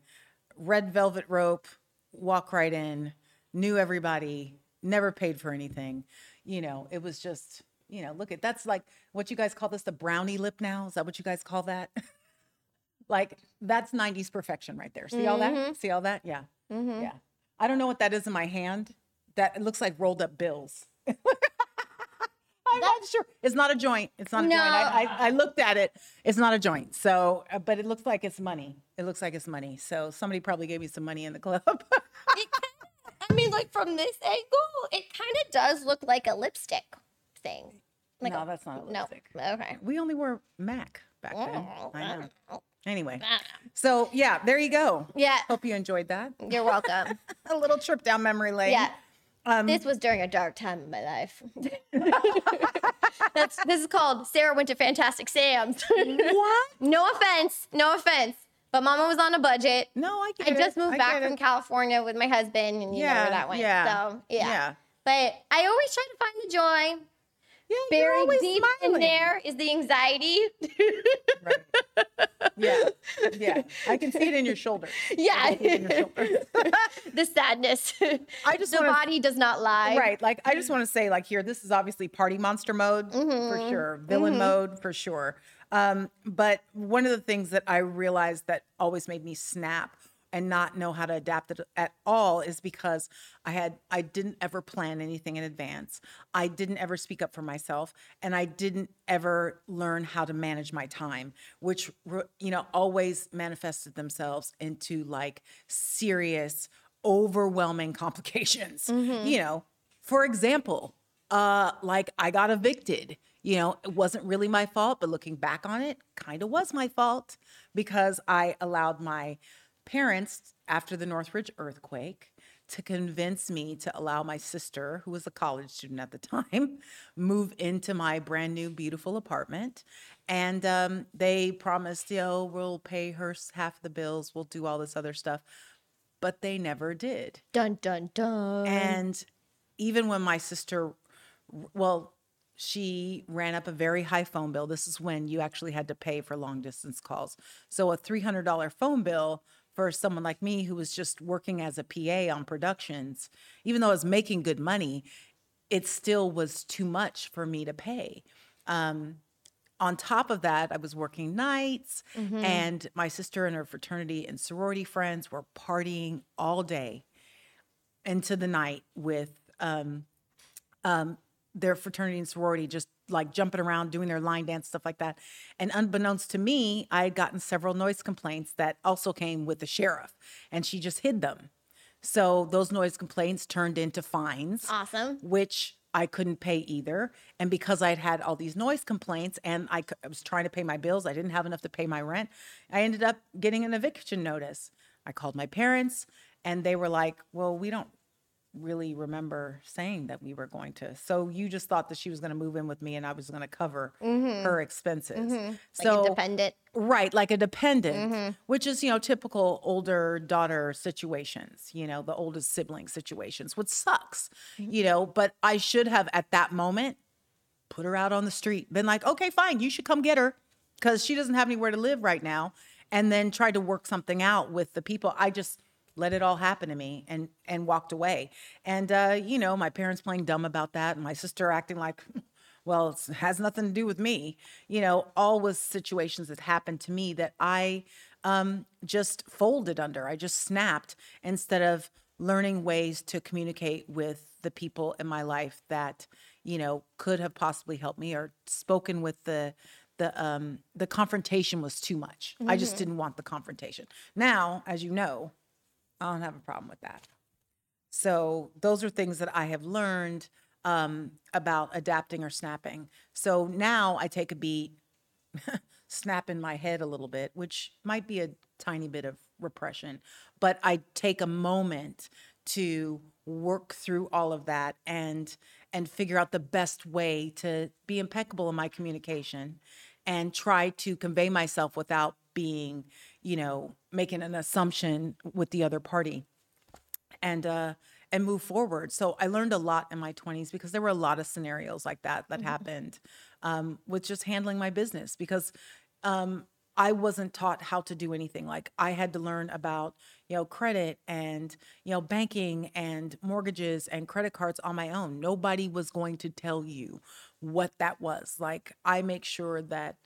Red 0.57 0.93
velvet 0.93 1.27
rope, 1.29 1.67
walk 2.13 2.53
right 2.53 2.73
in, 2.73 3.13
knew 3.53 3.77
everybody, 3.77 4.55
never 4.83 5.13
paid 5.13 5.41
for 5.41 5.53
anything. 5.53 6.05
You 6.45 6.63
know, 6.63 6.87
it 6.91 7.03
was 7.03 7.19
just, 7.19 7.63
you 7.89 8.03
know, 8.03 8.13
look 8.13 8.33
at 8.33 8.41
that's 8.41 8.67
like 8.67 8.83
what 9.13 9.31
you 9.31 9.37
guys 9.37 9.53
call 9.55 9.69
this 9.69 9.83
the 9.83 9.93
brownie 9.93 10.39
lip 10.39 10.61
now. 10.61 10.87
Is 10.87 10.95
that 10.95 11.05
what 11.05 11.19
you 11.19 11.25
guys 11.25 11.43
call 11.43 11.63
that? 11.65 11.91
like 13.09 13.37
that's 13.61 13.93
90s 13.93 14.33
perfection 14.33 14.77
right 14.77 14.93
there. 14.95 15.09
See 15.09 15.27
all 15.27 15.39
that? 15.39 15.53
Mm-hmm. 15.55 15.73
See 15.75 15.91
all 15.91 16.01
that? 16.03 16.23
Yeah. 16.25 16.43
Mm-hmm. 16.73 17.03
Yeah. 17.03 17.13
I 17.59 17.69
don't 17.69 17.79
know 17.79 17.87
what 17.87 17.99
that 17.99 18.13
is 18.13 18.27
in 18.27 18.33
my 18.33 18.47
hand. 18.47 18.95
That 19.37 19.57
it 19.57 19.62
looks 19.62 19.81
like 19.81 19.95
rolled 19.99 20.23
up 20.23 20.37
bills. 20.38 20.87
I'm 21.09 22.81
not 22.81 23.07
sure. 23.07 23.25
It's 23.43 23.55
not 23.55 23.71
a 23.71 23.75
joint. 23.76 24.11
It's 24.19 24.33
not 24.33 24.45
a 24.45 24.49
joint. 24.49 24.61
I, 24.61 25.05
I, 25.05 25.26
I 25.28 25.31
looked 25.31 25.59
at 25.61 25.76
it. 25.76 25.93
It's 26.25 26.37
not 26.37 26.52
a 26.52 26.59
joint. 26.59 26.95
So, 26.95 27.45
uh, 27.50 27.59
but 27.59 27.78
it 27.78 27.87
looks 27.87 28.05
like 28.05 28.25
it's 28.25 28.40
money. 28.40 28.76
It 28.99 29.05
looks 29.05 29.23
like 29.23 29.35
it's 29.35 29.47
money. 29.47 29.76
So 29.76 30.11
somebody 30.11 30.40
probably 30.40 30.66
gave 30.66 30.81
me 30.81 30.88
some 30.88 31.05
money 31.05 31.25
in 31.25 31.33
the 31.33 31.38
club. 31.38 31.62
It 32.38 32.49
kinda, 32.50 33.26
I 33.31 33.35
mean, 33.35 33.50
like 33.50 33.73
from 33.73 33.97
this 33.97 34.16
angle, 34.23 34.88
it 34.93 35.05
kind 35.16 35.31
of 35.45 35.50
does 35.52 35.85
look 35.87 36.02
like 36.02 36.26
a 36.26 36.35
lipstick 36.35 36.85
thing. 37.43 37.71
Like 38.21 38.33
no, 38.33 38.43
a- 38.43 38.47
that's 38.47 38.66
not 38.66 38.83
a 38.88 38.93
no. 38.93 39.00
lipstick. 39.00 39.25
Okay. 39.35 39.76
We 39.81 39.99
only 39.99 40.14
wore 40.14 40.43
MAC 40.59 41.00
back 41.23 41.35
then. 41.35 41.66
I 41.95 42.16
know. 42.19 42.28
oh, 42.50 42.62
Anyway, 42.85 43.21
oh. 43.23 43.37
so 43.75 44.11
yeah, 44.12 44.38
there 44.45 44.59
you 44.59 44.71
go. 44.71 45.07
Yeah. 45.14 45.38
Hope 45.49 45.64
you 45.64 45.75
enjoyed 45.75 46.09
that. 46.09 46.33
You're 46.50 46.64
welcome. 46.64 47.19
A 47.50 47.57
little 47.57 47.78
trip 47.78 48.02
down 48.02 48.23
memory 48.23 48.52
lane. 48.52 48.73
Yeah. 48.73 48.90
Um, 49.47 49.67
this 49.67 49.85
was 49.85 49.99
during 49.99 50.21
a 50.21 50.26
dark 50.26 50.57
time 50.57 50.81
in 50.81 50.91
my 50.91 51.03
life. 51.03 51.41
That's 53.35 53.65
this 53.65 53.81
is 53.81 53.87
called 53.87 54.26
Sarah 54.26 54.55
went 54.55 54.69
to 54.69 54.75
Fantastic 54.75 55.29
Sam's. 55.29 55.85
what? 55.88 56.67
no 56.81 57.09
offense, 57.12 57.69
no 57.73 57.95
offense, 57.95 58.35
but 58.73 58.83
Mama 58.83 59.07
was 59.07 59.19
on 59.19 59.35
a 59.35 59.38
budget. 59.38 59.88
No, 59.95 60.09
I 60.09 60.33
get 60.37 60.49
I 60.49 60.50
it. 60.50 60.59
just 60.59 60.76
moved 60.76 60.95
I 60.95 60.99
back 60.99 61.23
from 61.23 61.35
it. 61.35 61.38
California 61.38 62.03
with 62.03 62.17
my 62.17 62.26
husband, 62.26 62.83
and 62.83 62.97
you 62.97 63.05
know 63.05 63.15
where 63.15 63.31
that 63.31 63.49
went. 63.49 63.61
Yeah. 63.61 63.85
So 64.11 64.23
yeah. 64.29 64.49
Yeah. 64.49 64.75
But 65.05 65.35
I 65.53 65.67
always 65.67 65.95
try 65.95 66.05
to 66.11 66.17
find 66.19 66.35
the 66.43 66.99
joy. 66.99 67.03
Yeah, 67.68 67.76
Buried 67.90 68.40
deep 68.40 68.62
smiling. 68.80 68.94
in 68.96 69.00
there 69.00 69.40
is 69.44 69.56
the 69.56 69.70
anxiety. 69.70 70.38
Right. 71.42 71.56
Yeah, 72.58 72.85
yeah. 73.38 73.62
I 73.87 73.99
can 73.99 74.11
see 74.12 74.28
it 74.28 74.32
in 74.35 74.46
your 74.46 74.56
shoulders. 74.56 74.88
yeah. 75.16 75.35
I 75.42 75.56
can 75.56 75.58
see 75.58 75.66
it 75.68 75.80
in 75.82 75.90
your 75.90 75.99
shoulders. 76.00 76.46
the 77.14 77.25
sadness. 77.26 77.92
I 78.46 78.56
just 78.56 78.73
the 78.73 78.78
wanna- 78.78 78.92
body 78.92 79.20
does 79.20 79.37
not 79.37 79.61
lie. 79.61 79.94
Right. 79.96 80.20
Like 80.23 80.40
I 80.46 80.54
just 80.54 80.70
want 80.70 80.80
to 80.80 80.87
say, 80.87 81.11
like 81.11 81.26
here, 81.26 81.42
this 81.42 81.64
is 81.64 81.70
obviously 81.70 82.08
party 82.08 82.38
monster 82.38 82.73
mode 82.73 83.12
for 83.12 83.18
Mm-hmm. 83.18 83.68
sure, 83.68 84.00
villain 84.06 84.38
mode 84.38 84.80
for 84.80 84.94
sure. 84.94 85.37
Um, 85.70 86.08
but 86.25 86.62
one 86.73 87.04
of 87.04 87.11
the 87.11 87.20
things 87.20 87.50
that 87.50 87.64
I 87.66 87.78
realized 87.78 88.46
that 88.46 88.62
always 88.80 89.06
made 89.06 89.23
me 89.23 89.35
snap 89.35 89.94
and 90.33 90.49
not 90.49 90.76
know 90.76 90.92
how 90.92 91.06
to 91.06 91.14
adapt 91.14 91.50
it 91.50 91.61
at 91.76 91.95
all 92.04 92.40
is 92.40 92.61
because 92.61 93.09
I 93.45 93.52
had 93.52 93.78
I 93.90 94.02
didn't 94.02 94.37
ever 94.40 94.61
plan 94.61 95.00
anything 95.00 95.37
in 95.37 95.45
advance. 95.45 96.00
I 96.35 96.49
didn't 96.49 96.78
ever 96.78 96.97
speak 96.97 97.23
up 97.23 97.35
for 97.35 97.42
myself, 97.42 97.92
and 98.23 98.35
I 98.35 98.45
didn't 98.45 98.90
ever 99.09 99.62
learn 99.66 100.04
how 100.04 100.25
to 100.25 100.33
manage 100.33 100.73
my 100.73 100.87
time, 100.87 101.33
which 101.61 101.90
you 102.38 102.50
know 102.50 102.66
always 102.75 103.28
manifested 103.33 103.95
themselves 103.95 104.52
into 104.61 105.04
like 105.04 105.42
serious, 105.68 106.68
overwhelming 107.04 107.92
complications. 108.04 108.88
You 109.26 109.38
know, 109.38 109.64
for 110.02 110.25
example, 110.25 110.95
uh, 111.30 111.73
like 111.83 112.11
I 112.18 112.30
got 112.30 112.50
evicted. 112.50 113.16
You 113.42 113.56
know, 113.56 113.76
it 113.85 113.95
wasn't 113.95 114.25
really 114.25 114.49
my 114.49 114.66
fault, 114.66 114.99
but 115.00 115.09
looking 115.09 115.37
back 115.37 115.64
on 115.66 115.80
it, 115.80 115.99
kind 116.16 116.42
of 116.42 116.50
was 116.50 116.75
my 116.75 116.88
fault 116.88 117.37
because 117.76 118.18
I 118.26 118.56
allowed 118.61 119.00
my 119.00 119.38
parents 119.87 120.55
after 120.69 120.97
the 120.97 121.07
Northridge 121.07 121.50
earthquake 121.57 122.33
to 122.69 122.83
convince 122.83 123.49
me 123.49 123.76
to 123.76 123.97
allow 123.97 124.23
my 124.23 124.37
sister, 124.37 125.00
who 125.05 125.12
was 125.12 125.26
a 125.26 125.31
college 125.31 125.71
student 125.71 126.00
at 126.00 126.11
the 126.11 126.19
time, 126.19 126.78
move 127.16 127.55
into 127.59 127.95
my 127.95 128.19
brand 128.19 128.55
new 128.55 128.69
beautiful 128.69 129.16
apartment. 129.16 129.85
And 130.28 130.66
um, 130.66 131.07
they 131.14 131.52
promised, 131.52 132.11
you 132.11 132.19
know, 132.19 132.45
we'll 132.45 132.81
pay 132.81 133.12
her 133.12 133.35
half 133.55 133.81
the 133.81 133.90
bills, 133.90 134.35
we'll 134.35 134.45
do 134.45 134.66
all 134.66 134.78
this 134.78 134.97
other 134.97 135.14
stuff. 135.14 135.40
But 136.21 136.43
they 136.43 136.59
never 136.59 136.93
did. 136.93 137.40
Dun 137.52 137.78
dun 137.81 138.11
dun. 138.14 138.66
And 138.66 139.25
even 139.78 140.09
when 140.09 140.23
my 140.23 140.38
sister, 140.38 140.95
well, 141.73 142.14
she 142.57 143.25
ran 143.28 143.55
up 143.55 143.69
a 143.69 143.73
very 143.73 144.02
high 144.02 144.25
phone 144.25 144.50
bill. 144.50 144.66
This 144.66 144.88
is 144.88 144.99
when 144.99 145.28
you 145.28 145.40
actually 145.40 145.73
had 145.73 145.88
to 145.88 145.95
pay 145.95 146.23
for 146.23 146.37
long 146.37 146.62
distance 146.62 147.00
calls. 147.00 147.37
So 147.69 147.93
a 147.93 147.99
$300 147.99 148.73
phone 148.73 149.02
bill 149.02 149.43
for 149.76 149.92
someone 149.92 150.25
like 150.25 150.42
me 150.42 150.64
who 150.64 150.75
was 150.75 150.90
just 150.92 151.21
working 151.21 151.61
as 151.61 151.78
a 151.78 151.85
PA 151.85 152.35
on 152.35 152.45
productions, 152.45 153.30
even 153.62 153.80
though 153.80 153.88
I 153.88 153.92
was 153.92 154.04
making 154.04 154.42
good 154.42 154.59
money, 154.59 155.04
it 155.71 155.87
still 155.87 156.30
was 156.33 156.64
too 156.64 156.85
much 156.87 157.28
for 157.28 157.47
me 157.47 157.64
to 157.66 157.75
pay. 157.75 158.23
Um, 158.66 159.16
on 159.78 159.97
top 159.99 160.30
of 160.30 160.40
that, 160.40 160.73
I 160.73 160.78
was 160.78 160.97
working 160.97 161.35
nights, 161.37 162.02
and 162.45 162.88
my 162.95 163.09
sister 163.09 163.45
and 163.47 163.54
her 163.54 163.66
fraternity 163.66 164.26
and 164.26 164.40
sorority 164.40 164.85
friends 164.85 165.30
were 165.30 165.45
partying 165.54 166.23
all 166.38 166.62
day 166.62 167.04
into 168.06 168.37
the 168.37 168.47
night 168.47 168.85
with 168.95 169.33
um, 169.61 170.06
um, 170.85 171.18
their 171.54 171.75
fraternity 171.75 172.18
and 172.18 172.28
sorority, 172.28 172.66
just 172.66 172.88
like 173.09 173.33
jumping 173.33 173.61
around, 173.61 173.91
doing 173.91 174.09
their 174.09 174.21
line 174.21 174.47
dance, 174.47 174.69
stuff 174.69 174.85
like 174.85 174.99
that. 174.99 175.19
And 175.59 175.71
unbeknownst 175.75 176.31
to 176.33 176.39
me, 176.39 176.87
I 176.91 177.05
had 177.05 177.15
gotten 177.15 177.41
several 177.41 177.75
noise 177.75 178.03
complaints 178.03 178.53
that 178.57 178.79
also 178.85 179.13
came 179.13 179.47
with 179.47 179.61
the 179.61 179.66
sheriff, 179.66 180.14
and 180.51 180.64
she 180.66 180.81
just 180.81 181.01
hid 181.01 181.21
them. 181.21 181.51
So 182.03 182.45
those 182.51 182.71
noise 182.71 182.97
complaints 182.97 183.47
turned 183.47 183.79
into 183.79 184.03
fines 184.03 184.66
awesome. 184.71 185.19
which 185.23 185.77
I 185.92 186.07
couldn't 186.07 186.40
pay 186.40 186.59
either. 186.59 187.11
And 187.40 187.51
because 187.51 187.81
I'd 187.83 187.99
had 187.99 188.21
all 188.21 188.37
these 188.37 188.55
noise 188.55 188.85
complaints 188.85 189.38
and 189.42 189.66
I, 189.71 189.81
c- 189.81 189.97
I 190.05 190.09
was 190.09 190.23
trying 190.23 190.45
to 190.45 190.51
pay 190.51 190.62
my 190.62 190.77
bills, 190.77 191.07
I 191.07 191.14
didn't 191.14 191.31
have 191.31 191.47
enough 191.47 191.62
to 191.62 191.69
pay 191.71 191.87
my 191.87 192.03
rent. 192.03 192.29
I 192.71 192.83
ended 192.83 193.03
up 193.03 193.16
getting 193.40 193.64
an 193.64 193.73
eviction 193.75 194.23
notice. 194.23 194.71
I 195.07 195.12
called 195.12 195.35
my 195.35 195.47
parents 195.47 196.07
and 196.45 196.62
they 196.64 196.77
were 196.77 196.88
like, 196.90 197.16
Well, 197.33 197.57
we 197.57 197.71
don't 197.71 197.88
really 198.59 198.95
remember 198.95 199.61
saying 199.64 200.09
that 200.09 200.23
we 200.23 200.35
were 200.35 200.47
going 200.47 200.73
to. 200.75 200.95
So 200.95 201.29
you 201.29 201.49
just 201.49 201.69
thought 201.69 201.88
that 201.88 201.99
she 201.99 202.11
was 202.11 202.21
going 202.21 202.31
to 202.31 202.37
move 202.37 202.57
in 202.57 202.66
with 202.66 202.83
me 202.83 202.97
and 202.97 203.07
I 203.07 203.12
was 203.12 203.31
going 203.31 203.42
to 203.42 203.49
cover 203.49 203.92
mm-hmm. 204.03 204.45
her 204.45 204.61
expenses. 204.61 205.33
Mm-hmm. 205.33 205.47
Like 205.49 205.59
So 205.73 206.05
dependent, 206.05 206.55
Right, 206.79 207.14
like 207.14 207.31
a 207.31 207.38
dependent, 207.38 208.12
mm-hmm. 208.12 208.31
which 208.45 208.66
is, 208.66 208.85
you 208.85 208.90
know, 208.90 208.99
typical 208.99 209.61
older 209.62 210.19
daughter 210.19 210.75
situations, 210.75 211.71
you 211.73 211.87
know, 211.87 212.03
the 212.03 212.14
oldest 212.14 212.53
sibling 212.53 212.87
situations, 212.87 213.57
which 213.57 213.69
sucks, 213.69 214.29
you 214.59 214.85
know, 214.85 215.07
but 215.07 215.35
I 215.42 215.57
should 215.57 215.88
have 215.88 216.07
at 216.12 216.31
that 216.33 216.53
moment 216.53 216.99
put 217.71 217.87
her 217.87 217.97
out 217.97 218.12
on 218.12 218.27
the 218.27 218.31
street, 218.31 218.71
been 218.71 218.85
like, 218.85 219.07
okay, 219.07 219.31
fine, 219.31 219.61
you 219.61 219.71
should 219.71 219.87
come 219.87 220.03
get 220.03 220.19
her 220.19 220.37
because 220.79 221.03
she 221.03 221.14
doesn't 221.14 221.35
have 221.35 221.49
anywhere 221.49 221.71
to 221.71 221.79
live 221.79 222.05
right 222.05 222.23
now. 222.23 222.53
And 222.92 223.11
then 223.11 223.31
tried 223.31 223.55
to 223.55 223.61
work 223.61 223.87
something 223.87 224.23
out 224.23 224.53
with 224.53 224.75
the 224.75 224.83
people. 224.83 225.14
I 225.19 225.31
just 225.31 225.61
let 225.96 226.12
it 226.12 226.22
all 226.22 226.37
happen 226.37 226.68
to 226.68 226.74
me 226.74 227.04
and 227.09 227.28
and 227.46 227.66
walked 227.66 227.92
away. 227.92 228.30
And 228.64 228.92
uh, 228.92 229.18
you 229.22 229.38
know, 229.38 229.56
my 229.56 229.70
parents 229.70 230.02
playing 230.02 230.24
dumb 230.24 230.44
about 230.44 230.74
that, 230.74 230.96
and 230.96 231.04
my 231.04 231.14
sister 231.14 231.50
acting 231.50 231.78
like, 231.78 232.04
well, 232.64 232.90
it 232.90 233.14
has 233.14 233.40
nothing 233.40 233.64
to 233.64 233.72
do 233.72 233.87
with 233.87 233.98
me. 233.98 234.37
You 234.68 234.80
know, 234.80 235.09
all 235.16 235.40
was 235.40 235.59
situations 235.59 236.28
that 236.28 236.40
happened 236.40 236.80
to 236.82 236.92
me 236.92 237.14
that 237.14 237.35
I 237.40 237.85
um, 238.24 238.66
just 238.85 239.24
folded 239.28 239.80
under. 239.80 240.09
I 240.09 240.16
just 240.16 240.38
snapped 240.38 240.96
instead 241.22 241.62
of 241.62 241.90
learning 242.18 242.64
ways 242.64 243.02
to 243.02 243.20
communicate 243.20 243.88
with 243.88 244.24
the 244.42 244.50
people 244.50 244.94
in 244.98 245.06
my 245.06 245.22
life 245.22 245.62
that 245.68 246.06
you 246.44 246.59
know 246.59 246.82
could 246.98 247.20
have 247.20 247.35
possibly 247.35 247.76
helped 247.76 247.98
me 247.98 248.14
or 248.14 248.32
spoken 248.46 249.02
with 249.02 249.22
the 249.24 249.54
the 249.98 250.22
um 250.22 250.59
the 250.74 250.87
confrontation 250.87 251.62
was 251.62 251.80
too 251.80 251.96
much. 251.96 252.37
I 252.46 252.56
just 252.56 252.76
didn't 252.76 252.96
want 252.96 253.16
the 253.16 253.22
confrontation. 253.22 253.87
Now, 254.14 254.62
as 254.66 254.85
you 254.85 254.90
know, 254.90 255.32
I 256.00 256.12
don't 256.12 256.22
have 256.22 256.37
a 256.37 256.40
problem 256.40 256.68
with 256.68 256.80
that. 256.80 257.09
So 257.90 258.50
those 258.61 258.85
are 258.85 258.90
things 258.90 259.18
that 259.18 259.35
I 259.35 259.46
have 259.46 259.62
learned 259.62 260.28
um, 260.64 261.12
about 261.32 261.70
adapting 261.72 262.24
or 262.24 262.30
snapping. 262.30 262.88
So 263.14 263.46
now 263.46 263.96
I 264.00 264.09
take 264.09 264.32
a 264.32 264.37
beat, 264.37 264.72
snap 265.87 266.28
in 266.28 266.40
my 266.40 266.56
head 266.56 266.80
a 266.80 266.87
little 266.87 267.09
bit, 267.09 267.30
which 267.35 267.72
might 267.85 268.06
be 268.06 268.20
a 268.20 268.30
tiny 268.59 268.88
bit 268.88 269.04
of 269.04 269.16
repression, 269.40 270.00
but 270.40 270.59
I 270.62 270.80
take 270.94 271.20
a 271.20 271.26
moment 271.26 272.09
to 272.46 273.00
work 273.26 273.74
through 273.74 274.09
all 274.12 274.32
of 274.32 274.46
that 274.46 274.76
and 274.87 275.37
and 275.72 275.88
figure 275.88 276.16
out 276.16 276.32
the 276.32 276.38
best 276.38 276.87
way 276.87 277.32
to 277.37 277.70
be 277.87 277.98
impeccable 277.98 278.48
in 278.48 278.54
my 278.54 278.68
communication 278.68 279.59
and 280.06 280.32
try 280.32 280.70
to 280.70 280.96
convey 280.96 281.28
myself 281.28 281.76
without 281.76 282.16
being, 282.32 282.85
you 283.27 283.37
know, 283.37 283.75
making 283.91 284.23
an 284.23 284.37
assumption 284.37 285.17
with 285.35 285.51
the 285.51 285.65
other 285.65 285.81
party 285.81 286.25
and 287.23 287.45
uh 287.47 287.75
and 288.12 288.25
move 288.25 288.41
forward. 288.41 288.93
So 288.93 289.17
I 289.19 289.27
learned 289.27 289.53
a 289.53 289.59
lot 289.59 289.89
in 289.91 289.99
my 289.99 290.12
20s 290.12 290.53
because 290.53 290.71
there 290.71 290.81
were 290.81 290.89
a 290.89 290.95
lot 290.95 291.19
of 291.19 291.27
scenarios 291.27 291.85
like 291.85 292.03
that 292.03 292.27
that 292.29 292.41
happened 292.41 293.01
um, 293.43 293.81
with 293.87 294.05
just 294.05 294.23
handling 294.23 294.59
my 294.59 294.71
business 294.71 295.17
because 295.17 295.53
um, 296.05 296.47
I 296.77 296.93
wasn't 296.93 297.35
taught 297.35 297.62
how 297.62 297.81
to 297.83 297.97
do 297.97 298.15
anything. 298.15 298.47
Like 298.47 298.71
I 298.79 298.91
had 298.91 299.12
to 299.15 299.19
learn 299.19 299.51
about 299.51 299.95
you 300.29 300.37
know 300.37 300.45
credit 300.45 301.01
and 301.09 301.57
you 301.85 301.91
know 301.91 302.01
banking 302.01 302.71
and 302.77 303.17
mortgages 303.23 303.89
and 303.89 304.07
credit 304.07 304.33
cards 304.33 304.61
on 304.61 304.77
my 304.77 304.91
own. 304.91 305.19
Nobody 305.19 305.69
was 305.69 305.91
going 305.91 306.19
to 306.19 306.31
tell 306.31 306.65
you 306.65 307.01
what 307.41 307.73
that 307.81 308.01
was. 308.01 308.37
Like 308.39 308.73
I 308.85 309.03
make 309.03 309.25
sure 309.25 309.62
that 309.62 309.97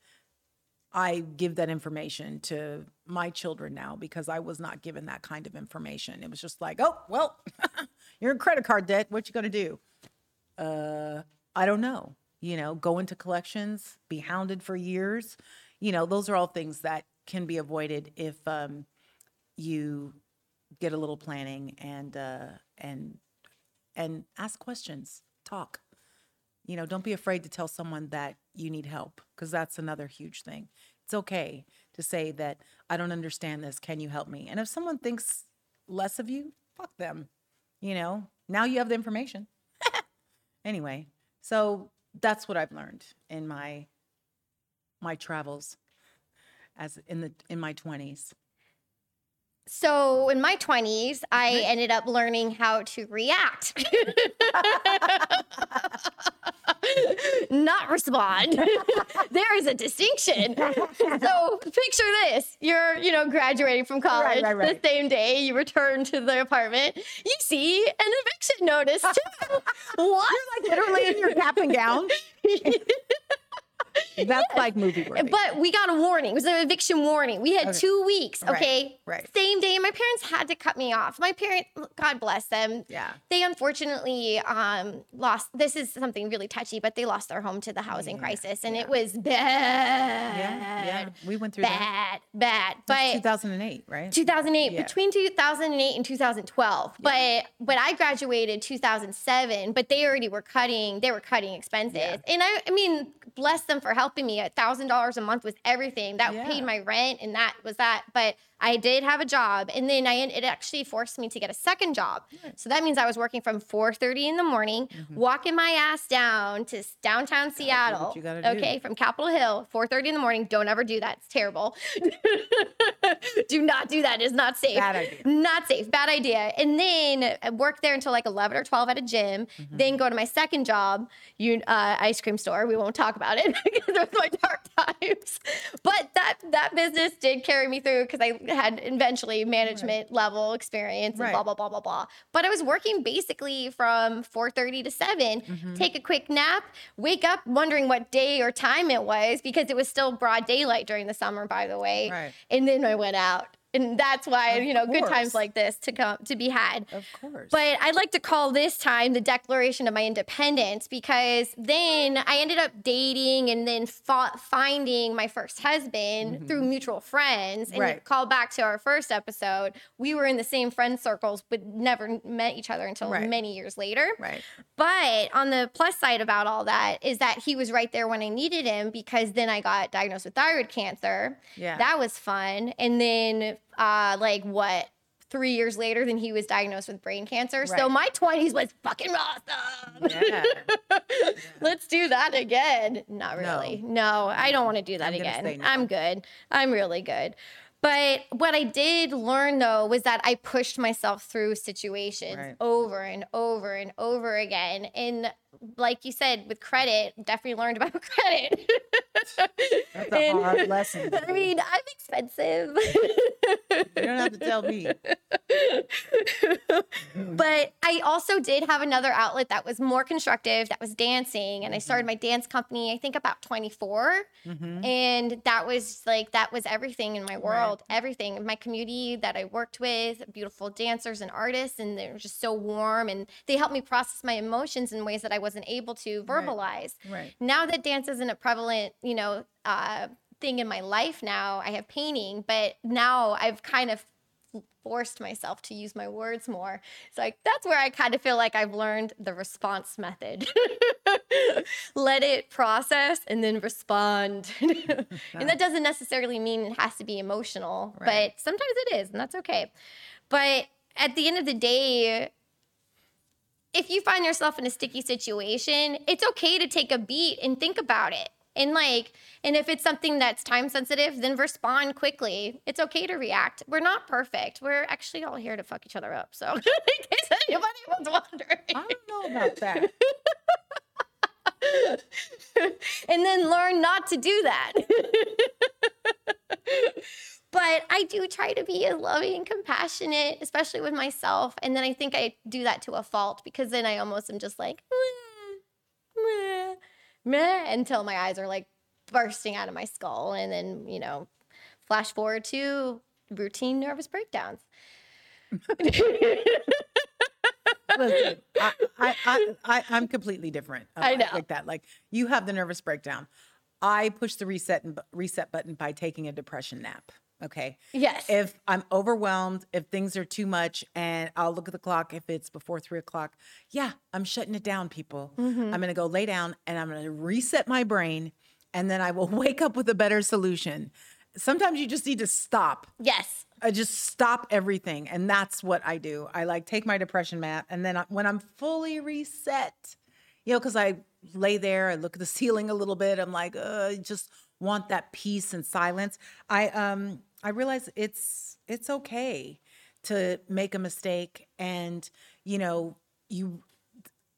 I 0.92 1.20
give 1.36 1.56
that 1.56 1.70
information 1.70 2.40
to 2.40 2.84
my 3.06 3.30
children 3.30 3.74
now 3.74 3.96
because 3.96 4.28
I 4.28 4.40
was 4.40 4.58
not 4.58 4.82
given 4.82 5.06
that 5.06 5.22
kind 5.22 5.46
of 5.46 5.54
information. 5.54 6.22
It 6.22 6.30
was 6.30 6.40
just 6.40 6.60
like, 6.60 6.80
oh, 6.80 6.96
well, 7.08 7.36
you're 8.20 8.32
in 8.32 8.38
credit 8.38 8.64
card 8.64 8.86
debt. 8.86 9.06
What 9.10 9.28
you 9.28 9.32
gonna 9.32 9.48
do? 9.48 9.78
Uh, 10.58 11.22
I 11.54 11.66
don't 11.66 11.80
know. 11.80 12.16
You 12.40 12.56
know, 12.56 12.74
go 12.74 12.98
into 12.98 13.14
collections, 13.14 13.98
be 14.08 14.18
hounded 14.18 14.62
for 14.62 14.74
years. 14.74 15.36
You 15.78 15.92
know, 15.92 16.06
those 16.06 16.28
are 16.28 16.36
all 16.36 16.46
things 16.46 16.80
that 16.80 17.04
can 17.26 17.46
be 17.46 17.58
avoided 17.58 18.12
if 18.16 18.36
um, 18.48 18.86
you 19.56 20.14
get 20.80 20.92
a 20.92 20.96
little 20.96 21.16
planning 21.16 21.76
and 21.78 22.16
uh, 22.16 22.46
and 22.78 23.18
and 23.94 24.24
ask 24.38 24.58
questions, 24.58 25.22
talk 25.44 25.80
you 26.66 26.76
know 26.76 26.86
don't 26.86 27.04
be 27.04 27.12
afraid 27.12 27.42
to 27.42 27.48
tell 27.48 27.68
someone 27.68 28.08
that 28.08 28.36
you 28.54 28.70
need 28.70 28.86
help 28.86 29.20
because 29.34 29.50
that's 29.50 29.78
another 29.78 30.06
huge 30.06 30.42
thing 30.42 30.68
it's 31.04 31.14
okay 31.14 31.64
to 31.92 32.02
say 32.02 32.30
that 32.30 32.58
i 32.88 32.96
don't 32.96 33.12
understand 33.12 33.62
this 33.62 33.78
can 33.78 34.00
you 34.00 34.08
help 34.08 34.28
me 34.28 34.48
and 34.48 34.60
if 34.60 34.68
someone 34.68 34.98
thinks 34.98 35.44
less 35.88 36.18
of 36.18 36.30
you 36.30 36.52
fuck 36.76 36.90
them 36.98 37.28
you 37.80 37.94
know, 37.94 38.26
now 38.48 38.64
you 38.64 38.78
have 38.78 38.88
the 38.88 38.94
information. 38.94 39.46
anyway, 40.64 41.06
so 41.40 41.90
that's 42.20 42.46
what 42.46 42.56
I've 42.56 42.72
learned 42.72 43.04
in 43.28 43.46
my 43.48 43.86
my 45.00 45.14
travels 45.14 45.78
as 46.76 46.98
in 47.06 47.22
the 47.22 47.32
in 47.48 47.58
my 47.58 47.72
20s. 47.72 48.32
So 49.66 50.28
in 50.30 50.40
my 50.40 50.56
20s, 50.56 51.22
I 51.30 51.62
ended 51.64 51.90
up 51.90 52.06
learning 52.06 52.50
how 52.52 52.82
to 52.82 53.06
react. 53.08 53.72
Not 57.50 57.90
respond. 57.90 58.52
there 59.30 59.58
is 59.58 59.66
a 59.66 59.74
distinction. 59.74 60.56
So 61.20 61.58
picture 61.58 62.04
this. 62.24 62.56
You're, 62.60 62.96
you 62.98 63.12
know, 63.12 63.28
graduating 63.28 63.84
from 63.84 64.00
college 64.00 64.42
right, 64.42 64.56
right. 64.56 64.80
the 64.82 64.88
same 64.88 65.08
day 65.08 65.40
you 65.40 65.56
return 65.56 66.04
to 66.04 66.20
the 66.20 66.40
apartment. 66.40 66.96
You 66.96 67.34
see 67.40 67.84
an 67.86 67.94
eviction 67.98 68.66
notice 68.66 69.02
too. 69.02 69.58
what? 69.96 70.28
You're 70.30 70.76
like 70.76 70.78
literally 70.78 71.06
in 71.08 71.18
your 71.18 71.34
cap 71.34 71.56
and 71.58 71.74
gown. 71.74 72.08
That's 74.24 74.44
like 74.56 74.76
movie 74.76 75.02
worthy. 75.08 75.28
But 75.30 75.56
we 75.58 75.70
got 75.72 75.90
a 75.90 75.94
warning. 75.94 76.30
It 76.32 76.34
was 76.34 76.44
an 76.44 76.56
eviction 76.64 77.00
warning. 77.02 77.40
We 77.42 77.54
had 77.56 77.68
Okay. 77.68 77.78
two 77.78 78.02
weeks. 78.06 78.42
Okay. 78.42 78.98
right. 79.06 79.26
Same 79.34 79.60
day. 79.60 79.78
My 79.78 79.90
parents 79.90 80.30
had 80.30 80.48
to 80.48 80.54
cut 80.54 80.76
me 80.76 80.92
off. 80.92 81.18
My 81.18 81.32
parents, 81.32 81.68
God 81.96 82.20
bless 82.20 82.46
them. 82.46 82.84
Yeah. 82.88 83.10
They 83.30 83.42
unfortunately 83.42 84.38
um, 84.40 85.02
lost. 85.12 85.48
This 85.54 85.76
is 85.76 85.92
something 85.92 86.28
really 86.28 86.48
touchy, 86.48 86.80
but 86.80 86.94
they 86.94 87.04
lost 87.06 87.28
their 87.28 87.40
home 87.40 87.60
to 87.62 87.72
the 87.72 87.82
housing 87.82 88.18
crisis, 88.18 88.64
and 88.64 88.76
it 88.76 88.88
was 88.88 89.12
bad. 89.12 90.38
yeah, 90.38 90.84
yeah. 90.84 91.08
We 91.26 91.36
went 91.36 91.54
through 91.54 91.62
that. 91.62 92.20
Bad, 92.34 92.76
bad. 92.86 93.12
But 93.14 93.22
2008, 93.22 93.84
right? 93.88 94.12
2008 94.12 94.72
Yeah. 94.72 94.82
between 94.82 95.10
2008 95.12 95.96
and 95.96 96.04
2012 96.04 96.92
but 97.00 97.44
but 97.60 97.78
i 97.78 97.92
graduated 97.94 98.60
2007 98.62 99.72
but 99.72 99.88
they 99.88 100.04
already 100.06 100.28
were 100.28 100.42
cutting 100.42 101.00
they 101.00 101.10
were 101.10 101.20
cutting 101.20 101.54
expenses 101.54 101.96
Yeah. 101.98 102.16
and 102.28 102.42
I, 102.42 102.60
I 102.66 102.70
mean 102.70 103.08
bless 103.34 103.62
them 103.62 103.80
for 103.80 103.94
helping 103.94 104.09
me 104.16 104.40
a 104.40 104.48
thousand 104.50 104.88
dollars 104.88 105.16
a 105.16 105.20
month 105.20 105.44
was 105.44 105.54
everything 105.64 106.16
that 106.18 106.32
Yeah. 106.34 106.46
paid 106.46 106.64
my 106.64 106.78
rent 106.80 107.18
and 107.22 107.34
that 107.34 107.54
was 107.64 107.76
that 107.76 108.04
but 108.12 108.36
i 108.60 108.76
did 108.76 109.02
have 109.02 109.20
a 109.20 109.24
job 109.24 109.70
and 109.74 109.88
then 109.88 110.06
i 110.06 110.14
it 110.14 110.44
actually 110.44 110.84
forced 110.84 111.18
me 111.18 111.28
to 111.28 111.40
get 111.40 111.50
a 111.50 111.54
second 111.54 111.94
job. 111.94 112.22
So 112.56 112.68
that 112.68 112.82
means 112.84 112.98
i 112.98 113.06
was 113.06 113.16
working 113.16 113.40
from 113.40 113.60
4.30 113.60 114.28
in 114.30 114.36
the 114.36 114.44
morning 114.44 114.88
walking 115.14 115.54
my 115.56 115.70
ass 115.78 116.06
down 116.06 116.64
to 116.66 116.82
downtown 117.02 117.52
seattle 117.52 118.12
Mm-hmm. 118.16 118.42
do. 118.42 118.48
okay 118.58 118.78
from 118.78 118.94
capitol 118.94 119.28
hill 119.30 119.68
4.30 119.74 120.06
in 120.06 120.14
the 120.14 120.20
morning. 120.20 120.44
Don't 120.44 120.68
ever 120.68 120.84
do 120.84 121.00
that. 121.00 121.18
It's 121.18 121.28
terrible. 121.28 121.74
Do 123.48 123.62
not 123.62 123.88
do 123.88 124.02
that. 124.02 124.20
It's 124.20 124.32
not 124.32 124.56
safe. 124.56 124.76
Bad 124.78 124.96
idea. 124.96 125.18
not 125.24 125.66
safe. 125.66 125.90
Bad 125.90 126.08
idea. 126.08 126.52
And 126.56 126.78
then 126.78 127.36
I 127.42 127.50
work 127.50 127.80
there 127.82 127.94
until 127.94 128.12
like 128.12 128.26
11 128.26 128.56
or 128.56 128.64
12 128.64 128.88
at 128.88 128.98
a 128.98 129.02
gym 129.02 129.20
Mm-hmm. 129.60 129.76
then 129.76 129.96
go 129.96 130.08
to 130.08 130.14
my 130.14 130.24
second 130.24 130.64
job 130.64 131.08
you 131.38 131.60
uh, 131.66 131.96
ice 131.98 132.20
cream 132.20 132.36
store. 132.38 132.66
We 132.66 132.76
won't 132.76 132.94
talk 132.94 133.16
about 133.16 133.38
it 133.38 133.46
because 133.64 133.94
it 133.96 134.10
was 134.12 134.18
my 134.18 134.28
dark 134.28 134.60
times. 134.76 135.40
But 135.82 136.10
that 136.14 136.38
that 136.52 136.74
business 136.74 137.12
did 137.14 137.42
carry 137.44 137.66
me 137.68 137.80
through 137.80 138.02
because 138.04 138.20
i 138.20 138.32
had 138.50 138.80
eventually 138.82 139.44
management 139.44 140.10
level 140.12 140.52
experience 140.52 141.14
and 141.14 141.20
Right. 141.20 141.32
blah 141.32 141.42
blah 141.42 141.54
blah 141.54 141.68
blah 141.68 141.80
blah 141.80 142.06
but 142.32 142.44
i 142.44 142.48
was 142.48 142.62
working 142.62 143.02
basically 143.02 143.70
from 143.70 144.22
4.30 144.24 144.84
to 144.84 144.90
7 144.90 145.40
Mm-hmm. 145.40 145.74
take 145.74 145.96
a 145.96 146.00
quick 146.00 146.28
nap 146.30 146.64
wake 146.96 147.24
up 147.24 147.46
wondering 147.46 147.88
what 147.88 148.10
day 148.10 148.40
or 148.42 148.50
time 148.52 148.90
it 148.90 149.02
was 149.02 149.40
because 149.40 149.70
it 149.70 149.76
was 149.76 149.88
still 149.88 150.12
broad 150.12 150.46
daylight 150.46 150.86
during 150.86 151.06
the 151.06 151.14
summer 151.14 151.46
by 151.46 151.66
the 151.66 151.78
way 151.78 152.10
Right. 152.10 152.32
and 152.50 152.66
then 152.68 152.84
i 152.84 152.94
went 152.94 153.16
out 153.16 153.56
and 153.72 153.98
that's 153.98 154.26
why 154.26 154.50
Of 154.56 154.64
you 154.64 154.74
know 154.74 154.86
good 154.86 155.06
times 155.06 155.34
like 155.34 155.54
this 155.54 155.76
to 155.82 155.92
come 155.92 156.18
to 156.24 156.36
be 156.36 156.48
had 156.48 156.86
Of 156.92 157.04
course. 157.20 157.48
but 157.50 157.76
I'd 157.80 157.94
like 157.94 158.10
to 158.12 158.20
call 158.20 158.52
this 158.52 158.76
time 158.78 159.12
the 159.12 159.20
declaration 159.20 159.86
of 159.88 159.94
my 159.94 160.04
independence 160.04 160.88
because 160.88 161.54
then 161.56 162.16
I 162.18 162.38
ended 162.38 162.58
up 162.58 162.72
dating 162.82 163.50
and 163.50 163.66
then 163.66 163.86
fa- 163.86 164.32
finding 164.38 165.14
my 165.14 165.28
first 165.28 165.62
husband 165.62 166.46
through 166.48 166.62
mutual 166.62 167.00
friends. 167.00 167.70
And 167.70 167.80
Mm-hmm. 167.80 167.80
Right. 167.80 168.04
call 168.04 168.26
back 168.26 168.50
to 168.54 168.62
our 168.62 168.78
first 168.78 169.10
episode, 169.10 169.72
we 169.98 170.14
were 170.14 170.26
in 170.26 170.36
the 170.36 170.44
same 170.44 170.70
friend 170.70 170.98
circles, 171.00 171.42
but 171.48 171.64
never 171.64 172.20
met 172.24 172.56
each 172.56 172.68
other 172.70 172.86
until 172.86 173.08
Right. 173.10 173.28
many 173.28 173.54
years 173.54 173.78
later. 173.78 174.06
right. 174.18 174.42
But 174.76 175.30
on 175.34 175.50
the 175.50 175.70
plus 175.72 175.96
side 175.98 176.20
about 176.20 176.46
all 176.46 176.64
that 176.64 176.98
is 177.02 177.18
that 177.18 177.38
he 177.40 177.54
was 177.56 177.70
right 177.70 177.90
there 177.92 178.08
when 178.08 178.22
I 178.22 178.28
needed 178.28 178.64
him 178.66 178.90
because 178.90 179.32
then 179.32 179.48
I 179.48 179.60
got 179.60 179.90
diagnosed 179.92 180.24
with 180.24 180.34
thyroid 180.34 180.68
cancer. 180.68 181.38
Yeah. 181.56 181.76
That 181.78 181.98
was 181.98 182.18
fun. 182.18 182.72
And 182.78 183.00
then, 183.00 183.58
uh, 183.80 184.16
like, 184.20 184.44
what? 184.44 184.88
Three 185.30 185.52
years 185.52 185.78
later, 185.78 186.04
then 186.04 186.16
he 186.18 186.32
was 186.32 186.44
diagnosed 186.46 186.88
with 186.88 187.00
brain 187.02 187.24
cancer. 187.24 187.64
So 187.64 187.88
my 187.88 188.08
20s 188.14 188.52
was 188.52 188.74
fucking 188.82 189.12
awesome. 189.14 190.08
Yeah. 190.10 190.42
Let's 191.60 191.86
do 191.86 192.08
that 192.08 192.34
again. 192.34 193.04
Not 193.08 193.38
really. 193.38 193.80
No, 193.84 194.26
I 194.26 194.50
don't 194.50 194.64
want 194.64 194.78
to 194.78 194.82
do 194.82 194.98
that 194.98 195.14
I'm 195.14 195.20
again. 195.20 195.44
no. 195.58 195.64
I'm 195.64 195.86
good. 195.86 196.26
I'm 196.50 196.72
really 196.72 197.00
good. 197.02 197.36
But 197.82 198.22
what 198.30 198.54
I 198.56 198.64
did 198.64 199.12
learn 199.12 199.58
though 199.60 199.86
was 199.86 200.02
that 200.02 200.20
I 200.24 200.34
pushed 200.34 200.78
myself 200.78 201.22
through 201.22 201.54
situations 201.54 202.36
Right. 202.36 202.56
over 202.60 203.00
and 203.00 203.24
over 203.32 203.74
and 203.74 203.92
over 203.98 204.36
again. 204.36 204.86
And 204.86 205.32
like 205.76 206.04
you 206.04 206.12
said, 206.12 206.44
with 206.48 206.60
credit, 206.60 207.14
definitely 207.22 207.60
learned 207.60 207.76
about 207.76 207.92
credit. 208.02 208.70
That's 209.94 210.12
a 210.12 210.32
hard 210.32 210.68
lesson. 210.68 211.14
I 211.14 211.32
mean, 211.32 211.60
I'm 211.60 211.80
expensive. 211.92 212.76
You 213.70 213.84
don't 213.96 214.18
have 214.18 214.32
to 214.32 214.38
tell 214.38 214.62
me. 214.62 214.86
but 217.14 217.72
I 217.82 218.00
also 218.04 218.40
did 218.40 218.64
have 218.68 218.82
another 218.82 219.12
outlet 219.12 219.48
that 219.48 219.64
was 219.64 219.80
more 219.80 220.04
constructive, 220.04 220.68
that 220.68 220.80
was 220.80 220.94
dancing. 220.94 221.64
And 221.64 221.74
I 221.74 221.78
started 221.78 222.06
my 222.06 222.14
dance 222.14 222.46
company, 222.46 222.92
I 222.92 222.98
think 222.98 223.16
about 223.16 223.42
24. 223.42 224.22
Mm-hmm. 224.46 224.84
And 224.84 225.42
that 225.44 225.66
was 225.66 226.02
like, 226.06 226.30
that 226.32 226.52
was 226.52 226.64
everything 226.66 227.16
in 227.16 227.24
my 227.24 227.36
world, 227.36 227.82
everything. 227.90 228.44
My 228.44 228.54
community 228.54 229.16
that 229.16 229.36
I 229.36 229.46
worked 229.46 229.80
with, 229.80 230.22
beautiful 230.32 230.70
dancers 230.70 231.20
and 231.20 231.30
artists, 231.30 231.78
and 231.78 231.98
they 231.98 232.10
were 232.10 232.18
just 232.18 232.40
so 232.40 232.52
warm. 232.52 233.08
And 233.08 233.26
they 233.46 233.56
helped 233.56 233.74
me 233.74 233.80
process 233.80 234.22
my 234.24 234.34
emotions 234.34 234.92
in 234.92 235.04
ways 235.04 235.22
that 235.22 235.32
I 235.32 235.38
wasn't 235.40 235.64
able 235.68 235.94
to 235.96 236.22
Right. 236.22 236.46
verbalize. 236.46 236.94
Right. 237.08 237.34
Now 237.40 237.66
that 237.66 237.82
dance 237.82 238.08
isn't 238.08 238.30
a 238.30 238.34
prevalent, 238.36 238.94
you 239.02 239.14
know, 239.14 239.44
uh, 239.64 240.08
thing 240.40 240.58
in 240.58 240.68
my 240.68 240.80
life 240.80 241.22
now, 241.22 241.60
I 241.64 241.70
have 241.72 241.88
painting, 241.88 242.44
but 242.46 242.76
now 242.82 243.32
I've 243.32 243.62
kind 243.62 243.90
of 243.90 244.06
forced 244.82 245.20
myself 245.20 245.60
to 245.60 245.74
use 245.74 245.94
my 245.94 246.08
words 246.08 246.48
more. 246.48 246.80
It's 247.08 247.18
like 247.18 247.36
that's 247.44 247.66
where 247.66 247.78
I 247.78 247.90
kind 247.90 248.14
of 248.14 248.22
feel 248.22 248.36
like 248.36 248.54
I've 248.54 248.72
learned 248.74 249.12
the 249.18 249.34
response 249.34 249.98
method. 249.98 250.48
Let 251.94 252.22
it 252.22 252.50
process 252.50 253.20
and 253.26 253.44
then 253.44 253.60
respond. 253.60 254.50
and 254.60 255.48
that 255.48 255.58
doesn't 255.58 255.82
necessarily 255.82 256.38
mean 256.38 256.62
it 256.62 256.78
has 256.78 256.96
to 256.96 257.04
be 257.04 257.18
emotional, 257.18 257.94
Right. 258.00 258.32
but 258.34 258.40
sometimes 258.40 258.72
it 258.88 258.96
is, 258.96 259.10
and 259.10 259.20
that's 259.20 259.34
okay. 259.36 259.70
But 260.28 260.66
at 260.96 261.14
the 261.14 261.28
end 261.28 261.38
of 261.38 261.44
the 261.46 261.54
day, 261.54 262.30
if 263.72 263.90
you 263.90 264.00
find 264.00 264.24
yourself 264.24 264.58
in 264.58 264.66
a 264.66 264.70
sticky 264.70 265.02
situation, 265.02 265.98
it's 266.08 266.26
okay 266.30 266.58
to 266.58 266.66
take 266.66 266.90
a 266.90 266.98
beat 266.98 267.38
and 267.42 267.58
think 267.58 267.78
about 267.78 268.12
it. 268.12 268.28
And 268.56 268.74
like, 268.74 269.12
and 269.44 269.54
if 269.54 269.68
it's 269.68 269.82
something 269.82 270.18
that's 270.18 270.42
time 270.42 270.68
sensitive, 270.68 271.20
then 271.20 271.36
respond 271.36 271.94
quickly. 271.94 272.60
It's 272.66 272.80
okay 272.80 273.06
to 273.06 273.14
react. 273.14 273.62
We're 273.68 273.80
not 273.80 274.08
perfect. 274.08 274.60
We're 274.60 274.84
actually 274.88 275.24
all 275.24 275.36
here 275.36 275.56
to 275.56 275.62
fuck 275.62 275.86
each 275.86 275.94
other 275.94 276.12
up. 276.12 276.30
So, 276.32 276.52
in 276.54 276.60
case 276.60 277.38
anybody 277.48 277.78
was 277.88 278.06
wondering. 278.10 278.58
I 278.74 278.86
don't 278.88 279.08
know 279.08 279.36
about 279.36 279.56
that. 279.56 279.90
and 283.08 283.24
then 283.24 283.50
learn 283.50 283.80
not 283.80 284.06
to 284.08 284.16
do 284.16 284.42
that. 284.42 284.72
but 287.52 287.84
I 287.90 288.04
do 288.08 288.26
try 288.28 288.52
to 288.52 288.64
be 288.64 288.86
as 288.86 289.00
loving 289.00 289.36
and 289.36 289.46
compassionate, 289.46 290.38
especially 290.40 290.80
with 290.80 290.94
myself. 290.94 291.54
And 291.62 291.74
then 291.74 291.82
I 291.82 291.92
think 291.92 292.14
I 292.14 292.36
do 292.48 292.64
that 292.64 292.82
to 292.82 292.92
a 292.92 293.02
fault 293.02 293.42
because 293.44 293.70
then 293.70 293.86
I 293.86 293.98
almost 293.98 294.30
am 294.30 294.38
just 294.38 294.58
like, 294.58 294.82
meh, 296.16 296.22
meh, 296.22 296.74
meh, 297.24 297.72
until 297.72 298.04
my 298.04 298.16
eyes 298.16 298.38
are 298.38 298.46
like 298.46 298.66
bursting 299.10 299.56
out 299.56 299.68
of 299.68 299.74
my 299.74 299.84
skull. 299.84 300.32
And 300.32 300.52
then, 300.52 300.86
you 300.86 301.00
know, 301.00 301.26
flash 301.86 302.12
forward 302.12 302.44
to 302.46 303.00
routine 303.30 303.80
nervous 303.80 304.06
breakdowns. 304.06 304.60
Listen, 307.98 308.40
I, 308.60 308.72
I, 308.98 309.54
I, 309.64 309.84
I'm 309.90 310.06
completely 310.06 310.52
different. 310.52 310.86
I 310.96 311.16
know. 311.16 311.26
Like 311.32 311.48
that. 311.48 311.66
Like 311.66 311.82
you 312.12 312.28
have 312.28 312.46
the 312.46 312.52
nervous 312.52 312.80
breakdown. 312.80 313.26
I 313.82 314.10
push 314.10 314.36
the 314.36 314.46
reset 314.46 314.84
and 314.84 315.00
reset 315.12 315.50
button 315.50 315.74
by 315.74 315.90
taking 315.92 316.28
a 316.28 316.32
depression 316.32 316.82
nap. 316.82 317.10
Okay. 317.42 317.78
Yes. 317.92 318.26
If 318.28 318.54
I'm 318.68 318.84
overwhelmed, 318.92 319.64
if 319.72 319.86
things 319.86 320.16
are 320.16 320.24
too 320.24 320.46
much, 320.46 320.84
and 320.94 321.30
I'll 321.36 321.54
look 321.54 321.68
at 321.68 321.72
the 321.72 321.78
clock 321.78 322.12
if 322.12 322.28
it's 322.28 322.50
before 322.50 322.80
three 322.80 322.98
o'clock, 322.98 323.32
yeah, 323.70 323.92
I'm 324.12 324.24
shutting 324.24 324.54
it 324.54 324.62
down, 324.62 324.88
people. 324.88 325.32
Mm-hmm. 325.38 325.72
I'm 325.72 325.80
going 325.80 325.88
to 325.88 325.94
go 325.94 326.06
lay 326.06 326.26
down 326.26 326.56
and 326.66 326.78
I'm 326.78 326.88
going 326.88 327.02
to 327.02 327.10
reset 327.10 327.66
my 327.66 327.84
brain, 327.84 328.32
and 328.74 328.90
then 328.90 329.00
I 329.00 329.10
will 329.10 329.28
wake 329.44 329.62
up 329.62 329.76
with 329.76 329.88
a 329.88 329.94
better 329.94 330.22
solution. 330.22 330.90
Sometimes 331.36 331.78
you 331.78 331.86
just 331.86 332.06
need 332.06 332.18
to 332.18 332.26
stop 332.26 332.88
yes. 332.98 333.46
I 333.62 333.70
just 333.70 333.94
stop 333.94 334.46
everything, 334.50 335.08
and 335.08 335.28
that's 335.28 335.62
what 335.62 335.82
I 335.84 335.98
do. 335.98 336.28
I 336.32 336.44
like 336.44 336.66
take 336.66 336.86
my 336.86 336.98
depression 336.98 337.40
mat, 337.40 337.66
and 337.68 337.84
then 337.84 337.96
I, 337.96 338.04
when 338.08 338.26
I'm 338.26 338.38
fully 338.38 339.00
reset, 339.00 339.96
you 340.44 340.54
know, 340.54 340.58
because 340.58 340.76
I 340.76 340.96
lay 341.34 341.58
there, 341.58 341.90
I 341.90 341.96
look 341.96 342.16
at 342.16 342.20
the 342.20 342.26
ceiling 342.38 342.70
a 342.70 342.74
little 342.74 342.96
bit. 342.96 343.18
I'm 343.18 343.32
like, 343.32 343.56
uh, 343.56 343.88
I 343.90 343.96
just 343.96 344.30
want 344.60 344.88
that 344.90 345.12
peace 345.12 345.52
and 345.54 345.64
silence. 345.64 346.18
I 346.48 346.68
um 346.68 347.20
I 347.42 347.50
realize 347.50 347.88
it's 347.96 348.56
it's 348.68 348.90
okay 348.90 349.60
to 350.04 350.40
make 350.48 350.74
a 350.74 350.78
mistake, 350.78 351.46
and 351.58 352.08
you 352.44 352.58
know 352.58 352.96
you 353.28 353.62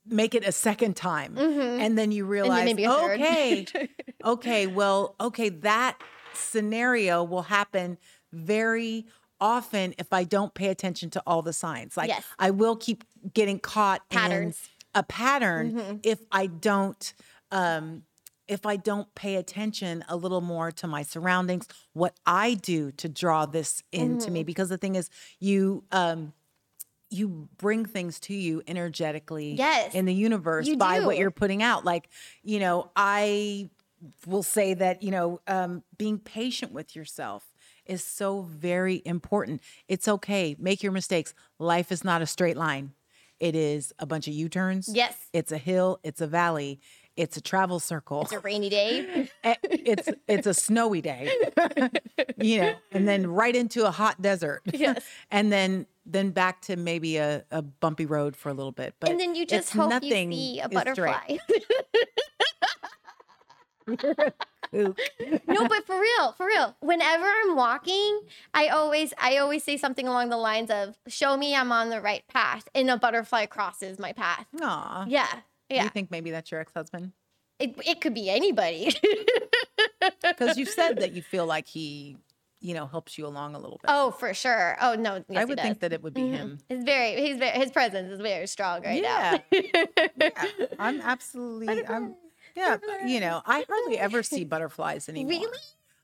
make 0.07 0.35
it 0.35 0.45
a 0.47 0.53
second 0.53 0.97
time, 0.97 1.37
and 1.39 1.97
then 1.97 2.11
you 2.13 2.25
realize, 2.25 2.75
third. 2.77 3.21
okay, 3.21 3.67
okay, 4.25 4.67
well, 4.67 5.15
okay, 5.21 5.49
that 5.49 5.99
scenario 6.35 7.23
will 7.23 7.43
happen 7.43 7.99
very 8.33 9.07
often 9.41 9.95
if 9.99 10.13
I 10.13 10.25
don't 10.25 10.55
pay 10.55 10.69
attention 10.69 11.11
to 11.11 11.23
all 11.27 11.43
the 11.43 11.53
signs. 11.53 11.97
Like 11.97 12.09
Yes. 12.09 12.25
I 12.39 12.51
will 12.51 12.77
keep 12.77 13.05
getting 13.35 13.59
caught 13.59 14.09
Patterns. 14.09 14.57
in 14.95 15.01
a 15.01 15.03
pattern 15.03 16.01
if 16.05 16.21
I 16.31 16.47
don't 16.47 17.13
um 17.51 18.05
if 18.53 18.67
I 18.67 18.77
don't 18.77 19.13
pay 19.15 19.37
attention 19.37 20.05
a 20.09 20.17
little 20.17 20.41
more 20.43 20.71
to 20.73 20.87
my 20.87 21.03
surroundings, 21.03 21.67
what 21.95 22.15
I 22.27 22.55
do 22.55 22.93
to 22.93 23.09
draw 23.09 23.47
this 23.47 23.83
into 23.93 24.31
me. 24.31 24.45
Because 24.45 24.69
the 24.69 24.79
thing 24.79 24.95
is 24.95 25.09
you 25.41 25.85
um 25.91 26.33
you 27.11 27.49
bring 27.59 27.85
things 27.85 28.19
to 28.21 28.35
you 28.35 28.63
energetically 28.67 29.53
Yes, 29.53 29.95
in 29.95 30.05
the 30.07 30.15
universe 30.15 30.69
by 30.77 31.01
what 31.01 31.19
you're 31.19 31.31
putting 31.31 31.63
out. 31.63 31.85
Like 31.85 32.09
you 32.43 32.59
know 32.59 32.91
i 32.97 33.69
will 34.27 34.43
say 34.43 34.75
that 34.75 35.03
you 35.03 35.11
know 35.11 35.41
um, 35.47 35.83
being 35.97 36.19
patient 36.19 36.73
with 36.73 36.97
yourself 36.97 37.45
is 37.87 38.03
so 38.05 38.43
very 38.43 39.03
important. 39.05 39.61
It's 39.89 40.07
okay. 40.09 40.55
Make 40.59 40.83
your 40.83 40.93
mistakes. 40.93 41.35
Life 41.59 41.91
is 41.93 42.05
not 42.05 42.23
a 42.23 42.27
straight 42.27 42.57
line. 42.57 42.93
It 43.41 43.57
is 43.57 43.93
a 43.99 44.07
bunch 44.07 44.29
of 44.29 44.35
u-turns. 44.35 44.89
Yes. 44.93 45.17
it's 45.33 45.51
a 45.51 45.59
hill. 45.59 45.99
It's 46.05 46.21
a 46.21 46.29
valley 46.29 46.79
it's 47.17 47.37
a 47.37 47.41
travel 47.41 47.79
circle 47.81 48.23
It's 48.23 48.33
a 48.33 48.39
rainy 48.41 48.69
day. 48.69 49.29
Eh, 49.45 49.55
it's 49.65 50.09
it's 50.29 50.47
a 50.47 50.55
snowy 50.55 51.01
day 51.01 51.29
you 52.39 52.61
know 52.61 52.75
and 52.93 53.09
then 53.09 53.27
right 53.27 53.55
into 53.57 53.85
a 53.87 53.91
hot 53.91 54.23
desert 54.23 54.63
Yes. 54.73 55.03
and 55.31 55.51
then 55.53 55.87
then 56.07 56.31
back 56.31 56.63
to 56.63 56.77
maybe 56.77 57.17
a, 57.17 57.45
a 57.51 57.61
bumpy 57.63 58.07
road 58.07 58.37
for 58.37 58.49
a 58.51 58.55
little 58.55 58.73
bit 58.73 58.95
but 59.01 59.11
and 59.11 59.19
then 59.21 59.35
you 59.35 59.45
just 59.47 59.73
hope 59.73 59.85
you 60.03 60.11
nothing 60.11 60.33
see 60.33 60.61
a 60.61 60.69
butterfly. 60.69 61.37
No, 64.75 65.69
but 65.69 65.85
for 65.87 66.01
real, 66.01 66.33
for 66.33 66.47
real. 66.47 66.75
Whenever 66.81 67.25
I'm 67.27 67.57
walking, 67.57 68.21
I 68.55 68.69
always 68.69 69.13
I 69.21 69.37
always 69.37 69.63
say 69.65 69.77
something 69.77 70.09
along 70.09 70.31
the 70.31 70.39
lines 70.39 70.71
of 70.71 70.97
"Show 71.09 71.37
me 71.37 71.55
I'm 71.55 71.71
on 71.73 71.91
the 71.91 72.01
right 72.01 72.27
path," 72.29 72.69
and 72.75 72.89
a 72.91 72.97
butterfly 72.97 73.47
crosses 73.47 73.99
my 73.99 74.13
path. 74.13 74.47
Aw. 74.63 75.05
Yeah, 75.09 75.29
yeah. 75.75 75.85
you 75.85 75.91
think 75.91 76.11
maybe 76.11 76.31
that's 76.31 76.51
your 76.51 76.61
ex-husband 76.61 77.13
It 77.59 77.75
it 77.85 78.01
could 78.01 78.15
be 78.15 78.31
anybody. 78.31 78.95
because 80.23 80.57
you 80.57 80.67
said 80.67 80.99
that 80.99 81.13
you 81.13 81.23
feel 81.23 81.47
like 81.47 81.69
he 81.69 82.17
you 82.61 82.75
know 82.75 82.87
helps 82.87 83.19
you 83.19 83.27
along 83.27 83.55
a 83.55 83.59
little 83.59 83.79
bit 83.83 83.89
oh, 83.89 84.13
for 84.13 84.33
sure. 84.35 84.77
Oh 84.81 84.95
no, 84.95 85.25
yes, 85.29 85.43
i 85.43 85.45
would 85.45 85.61
think 85.61 85.81
that 85.81 85.93
it 85.93 86.03
would 86.03 86.15
be 86.15 86.23
mm-hmm. 86.23 86.35
him 86.35 86.59
He's 86.69 86.85
very 86.85 87.21
he's 87.21 87.37
very 87.37 87.59
his 87.59 87.71
presence 87.71 88.11
is 88.13 88.21
very 88.21 88.47
strong 88.47 88.83
right 88.83 89.03
yeah. 89.03 89.39
now. 89.53 89.59
yeah 90.21 90.67
i'm 90.79 91.01
absolutely 91.01 91.85
i'm 91.87 92.15
yeah 92.57 92.77
you 93.05 93.21
know 93.21 93.43
i 93.47 93.65
hardly 93.69 93.99
ever 93.99 94.23
see 94.23 94.45
butterflies 94.45 95.09
anymore 95.09 95.31
Really? 95.31 95.59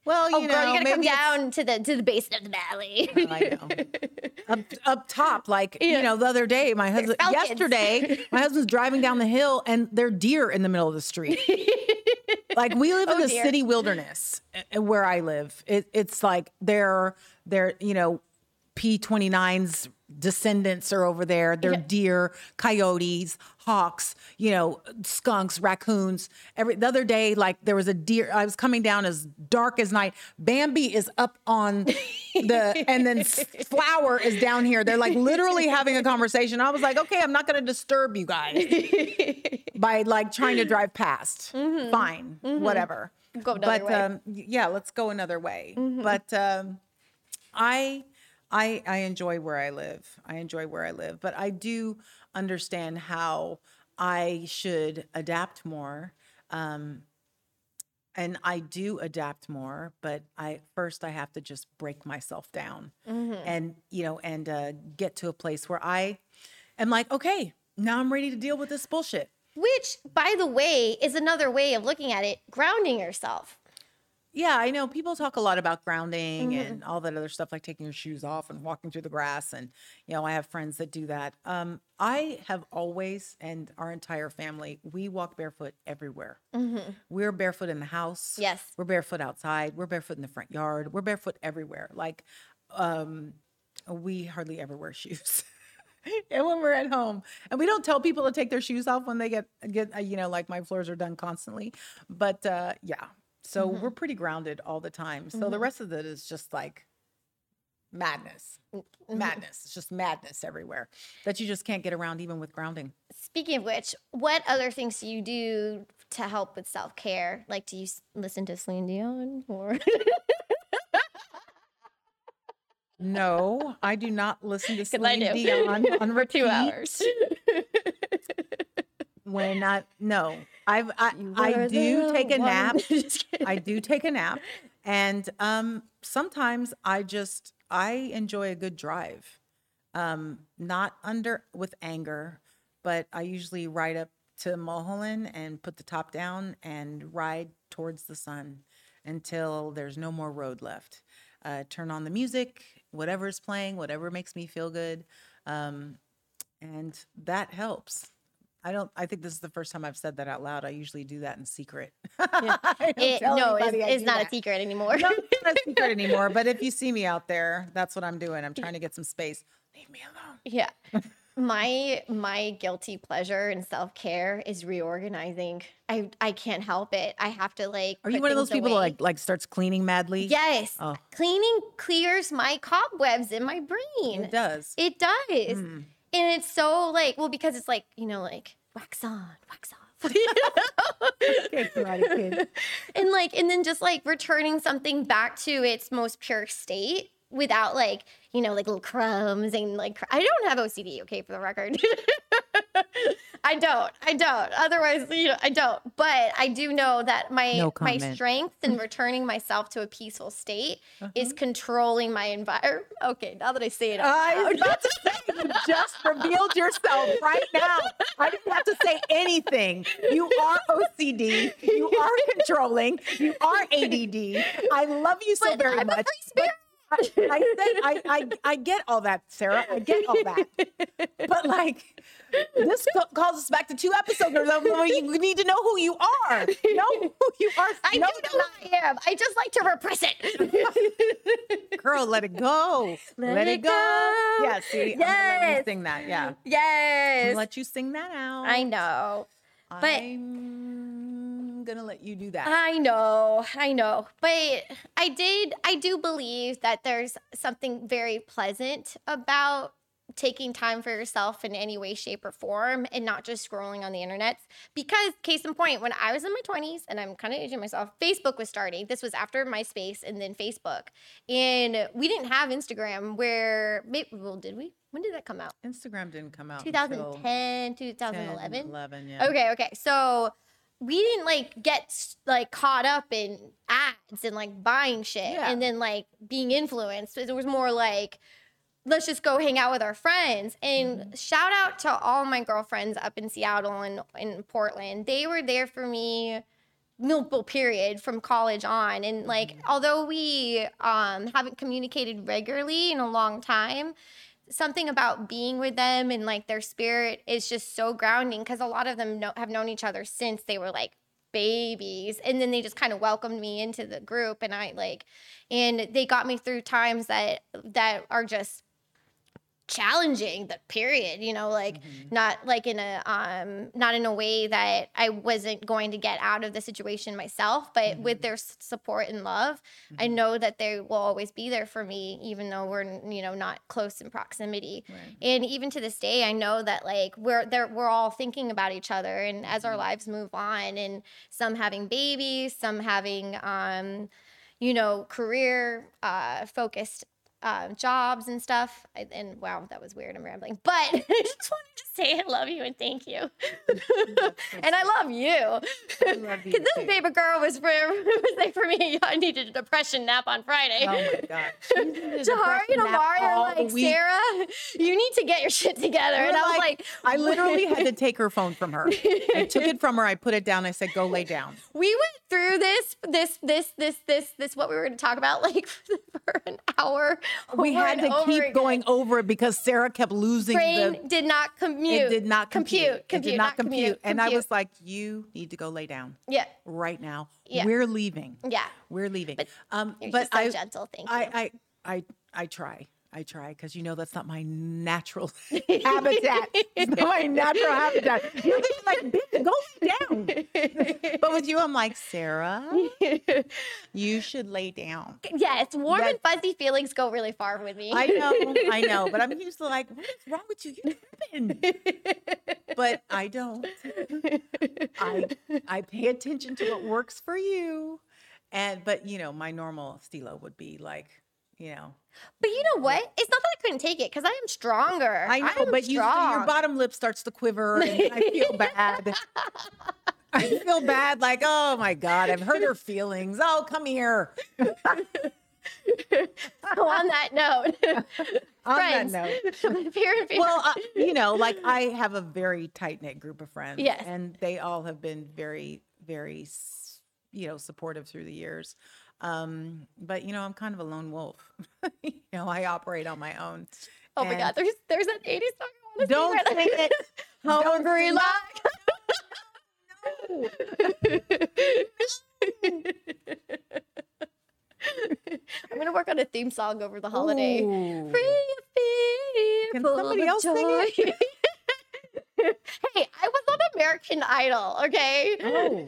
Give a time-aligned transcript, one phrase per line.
[0.09, 2.35] Well you Oh, know girl, you gotta come maybe down to the to the basin
[2.35, 3.11] of the valley.
[3.16, 3.68] I know.
[4.49, 5.99] Up up top, like Yeah.
[5.99, 9.88] you know, the other day, my husband yesterday, my husband's driving down the hill and
[9.92, 11.38] there are deer in the middle of the street.
[12.57, 13.44] like we live in Oh, the dear.
[13.44, 14.40] city wilderness
[14.75, 15.62] uh, where I live.
[15.66, 18.23] It, it's like they're they're you know,
[18.75, 21.55] P29's descendants are over there.
[21.57, 23.37] They're deer, coyotes,
[23.68, 26.31] hawks, you know, skunks, raccoons.
[26.57, 28.31] Every the other day, like there was a deer.
[28.33, 30.14] I was coming down as dark as night.
[30.38, 34.85] Bambi is up on the, and then Flower is down here.
[34.85, 36.62] They're like literally having a conversation.
[36.62, 38.57] I was like, okay, I'm not going to disturb you guys
[39.76, 41.52] by like trying to drive past.
[41.52, 43.12] Fine, whatever.
[43.42, 43.94] Go another but way.
[43.94, 45.74] um, yeah, let's go another way.
[45.76, 46.78] But um,
[47.52, 48.04] I
[48.50, 50.07] I I enjoy where I live.
[50.24, 51.98] I enjoy where I live, but I do
[52.35, 53.59] understand how
[53.99, 56.12] I should adapt more.
[56.51, 57.03] Um
[58.14, 62.91] and I do adapt more, but I first I have to just break myself down
[63.45, 66.19] and you know and uh, get to a place where I
[66.79, 69.31] am like, okay, now I'm ready to deal with this bullshit.
[69.55, 73.59] Which, by the way, is another way of looking at it, grounding yourself.
[74.38, 77.62] Yeah, I know people talk a lot about grounding and all that other stuff, like
[77.62, 79.53] taking your shoes off and walking through the grass.
[79.53, 79.70] And,
[80.07, 81.35] you know, I have friends that do that.
[81.44, 86.38] Um, I have always, and our entire family, we walk barefoot everywhere.
[87.11, 88.37] We're barefoot in the house.
[88.38, 88.62] Yes.
[88.77, 89.74] We're barefoot outside.
[89.74, 90.92] We're barefoot in the front yard.
[90.92, 91.90] We're barefoot everywhere.
[91.92, 92.22] Like,
[92.70, 93.33] um,
[93.88, 95.42] we hardly ever wear shoes.
[96.31, 99.05] and when we're at home, and we don't tell people to take their shoes off
[99.05, 101.74] when they get get uh, you know like my floors are done constantly,
[102.09, 103.07] but uh, yeah.
[103.44, 103.83] So mm-hmm.
[103.83, 105.31] we're pretty grounded all the time.
[105.31, 105.62] So the mm-hmm.
[105.62, 106.87] rest of it is just like
[107.92, 109.18] madness, mm-hmm.
[109.18, 109.62] madness.
[109.64, 110.88] It's just madness everywhere
[111.24, 112.92] that you just can't get around even with grounding.
[113.12, 117.44] Speaking of which, what other things do you do to help with self care?
[117.48, 119.79] Like, do you s- listen to Celine Dion or?
[123.01, 125.20] No, I do not listen to Celine.
[125.20, 127.03] Dion on For two hours.
[129.29, 132.77] When I no, I've I, I do take a one- nap.
[133.47, 134.41] I do take a nap,
[134.85, 139.27] and um, sometimes I just I enjoy a good drive,
[139.95, 142.41] um, not under with anger,
[142.83, 144.11] but I usually ride up
[144.41, 148.61] to Mulholland and put the top down and ride towards the sun
[149.05, 151.03] until there's no more road left.
[151.45, 155.05] Uh, turn on the music, whatever's playing, whatever makes me feel good,
[155.47, 155.97] um,
[156.61, 158.11] and that helps.
[158.64, 158.90] I don't.
[158.97, 160.64] I think this is the first time I've said that out loud.
[160.64, 161.92] I usually do that in secret.
[162.18, 162.31] Don't
[162.99, 164.27] It- no, it's, it's not that.
[164.27, 164.97] a secret anymore.
[164.99, 166.29] No, it's not a secret anymore.
[166.29, 168.44] But if you see me out there, that's what I'm doing.
[168.44, 169.44] I'm trying to get some space.
[169.77, 170.38] Leave me alone.
[170.44, 170.71] yeah.
[171.37, 175.62] my my guilty pleasure and self-care is reorganizing.
[175.88, 177.14] I I can't help it.
[177.18, 178.81] I have to like Are you one of those people that away.
[178.81, 180.25] like like starts cleaning madly?
[180.25, 180.75] Yes.
[180.81, 180.97] Oh.
[181.12, 184.25] Cleaning clears my cobwebs in my brain.
[184.25, 184.75] It does.
[184.77, 185.59] It does.
[185.59, 185.85] Mm.
[186.12, 189.79] And it's so like, well, because it's like, you know, like wax on, wax off.
[190.05, 192.49] Okay, Karate Kid.
[192.94, 197.75] and like, and then just like returning something back to its most pure state without
[197.75, 201.33] like, you know, like little crumbs and like, cr- I don't have OCD, okay, for
[201.33, 201.79] the record.
[203.48, 203.92] I don't.
[204.02, 204.52] I don't.
[204.58, 205.80] Otherwise, you know, I don't.
[205.96, 210.30] But I do know that my No my strength in returning myself to a peaceful
[210.30, 211.12] state uh-huh.
[211.14, 212.84] is controlling my environment.
[213.02, 217.08] Okay, now that I say it, I was about to say, you just revealed yourself
[217.22, 217.78] right now.
[218.18, 219.87] I didn't have to say anything.
[220.12, 221.54] You are OCD.
[221.62, 223.00] You are controlling.
[223.18, 224.44] You are ADD.
[224.72, 226.06] I love you so But very I'm a much.
[226.92, 229.64] I, said I, I I get all that, Sarah.
[229.70, 230.46] I get all that.
[231.29, 232.03] But like
[232.57, 235.96] this calls us back to two episodes ago where you need to know who you
[236.29, 236.46] are.
[236.46, 237.68] Know who you are.
[237.85, 238.98] I know do know who I am.
[239.07, 241.83] I just like to repress it.
[241.83, 242.96] Girl, let it go.
[243.18, 243.68] Let it go.
[244.42, 246.09] Yeah, see, I'm gonna let you sing that.
[246.09, 246.27] Yeah.
[246.29, 247.24] I'm yes.
[247.27, 248.46] gonna let you sing that out.
[248.48, 249.27] I know.
[249.68, 251.08] but- I'm
[251.68, 252.48] gonna let you do that.
[252.48, 254.09] I know, I know.
[254.20, 254.64] But
[254.96, 259.74] I did, I do believe that there's something very pleasant about
[260.16, 263.92] taking time for yourself in any way, shape, or form and not just scrolling on
[263.92, 264.38] the internet.
[264.74, 267.61] Because, case in point, when I was in my 20s, and I'm kind of aging
[267.61, 268.87] myself, Facebook was starting.
[268.87, 270.88] This was after MySpace and then Facebook.
[271.28, 274.72] And we didn't have Instagram where, maybe, well, did we?
[274.90, 275.52] When did that come out?
[275.64, 276.66] Instagram didn't come out.
[276.66, 278.66] until 2010, 10, 2011?
[278.66, 279.26] 11, yeah.
[279.26, 279.68] Okay, okay.
[279.74, 280.31] So
[280.81, 281.93] we didn't like get
[282.27, 283.38] like caught up in
[283.69, 285.51] ads and like buying shit Yeah.
[285.51, 287.19] and then like being influenced.
[287.19, 288.19] It was more like
[288.87, 290.57] let's just go hang out with our friends.
[290.62, 291.14] And Mm-hmm.
[291.14, 295.07] shout out to all my girlfriends up in Seattle and in Portland.
[295.07, 296.43] They were there for me
[297.01, 299.71] multiple period from college on and like Mm-hmm.
[299.71, 303.95] although we um haven't communicated regularly in a long time
[304.50, 308.66] something about being with them and like their spirit is just so grounding because a
[308.66, 310.92] lot of them know, have known each other since they were like
[311.32, 315.04] babies and then they just kind of welcomed me into the group and I like
[315.50, 318.62] and they got me through times that that are just
[319.68, 321.76] challenging the period you know like
[322.11, 326.18] not like in a um not in a way that i wasn't going to get
[326.22, 329.61] out of the situation myself but with their support and love
[329.98, 333.35] i know that they will always be there for me even though we're you know
[333.35, 334.85] not close in proximity.
[334.88, 335.16] Right.
[335.20, 338.72] and even to this day i know that like we're there we're all thinking about
[338.72, 344.09] each other and as our lives move on and some having babies some having um
[344.61, 347.04] you know career uh focused
[347.42, 351.51] uh, jobs and stuff I, and wow that was weird i'm rambling but i just
[351.51, 353.31] wanted to say i love you and thank you
[353.68, 355.35] and i love you
[356.22, 356.87] love you because this too.
[356.87, 360.87] baby girl was for was like for me i needed a depression nap on friday
[360.88, 361.53] Oh my god.
[361.61, 363.70] She's in a Johari and Amari are like.
[363.70, 364.20] Sarah,
[364.79, 366.16] you need to get your shit together.
[366.18, 368.88] We're and I was like, I literally had to take her phone from her.
[369.35, 370.05] I took it from her.
[370.05, 370.66] I put it down.
[370.66, 374.68] I said, "Go lay down." we went through this, this, this, this, this, this, what
[374.68, 377.18] we were going to talk about, like for an hour.
[377.57, 378.53] We had to keep again.
[378.53, 381.09] going over it because Sarah kept losing Brain the.
[381.09, 382.03] did not commute.
[382.03, 383.09] It did not compute.
[383.09, 383.27] compute.
[383.27, 384.01] It did not compute.
[384.05, 387.29] And I was like, "You need to go lay down yeah, right now.
[387.47, 387.64] Yeah.
[387.64, 388.37] We're leaving.
[388.49, 388.67] yeah.
[388.91, 390.88] We're leaving." But um, but so I, gentle.
[390.95, 391.14] Thank you.
[391.14, 391.51] I,
[391.85, 392.87] I, I, I try.
[393.11, 396.49] I try because you know that's not my natural habitat.
[396.77, 398.44] It's not my natural habitat.
[398.44, 400.29] You're like, go down.
[401.21, 402.64] But with you, I'm like, Sarah,
[403.94, 405.21] you should lay down.
[405.35, 407.92] yes, warm That- and fuzzy feelings go really far with me.
[407.94, 408.33] I know,
[408.71, 410.75] I know, but I'm used to like, what is wrong with you?
[410.85, 410.94] You're
[411.31, 411.75] tripping.
[412.77, 413.66] But I don't.
[415.01, 415.25] I
[415.66, 418.01] I pay attention to what works for you.
[418.53, 421.09] And but you know, my normal stilo would be like,
[421.59, 421.94] you know,
[422.40, 423.12] but you know what?
[423.16, 425.27] It's not that I couldn't take it because I am stronger.
[425.29, 429.14] I know, am but you, your bottom lip starts to quiver, and I feel bad.
[430.33, 433.38] I feel bad, like, oh my God, I've hurt her feelings.
[433.42, 434.31] Oh, come here.
[434.59, 434.66] So
[436.87, 437.77] on that note,
[438.66, 439.31] On friends, that
[439.64, 439.77] note.
[439.77, 440.27] and peer.
[440.37, 443.80] Well, uh, you know, like I have a very tight knit group of friends.
[443.80, 444.05] Yes.
[444.07, 446.47] And they all have been very, very,
[447.32, 448.76] you know, supportive through the years.
[449.21, 451.37] Um, but you know, I'm kind of a lone wolf.
[452.03, 453.66] you know, I operate on my own.
[454.16, 456.07] oh my God, there's there's that 80s song.
[456.09, 456.93] Don't right sing it.
[457.45, 458.25] Hungry like.
[465.73, 467.62] I'm gonna work on a theme song over the holiday.
[467.62, 468.11] Ooh.
[468.11, 471.14] Free your feet, Can somebody else sing it?
[473.79, 475.37] American Idol, okay?
[475.43, 475.87] Oh,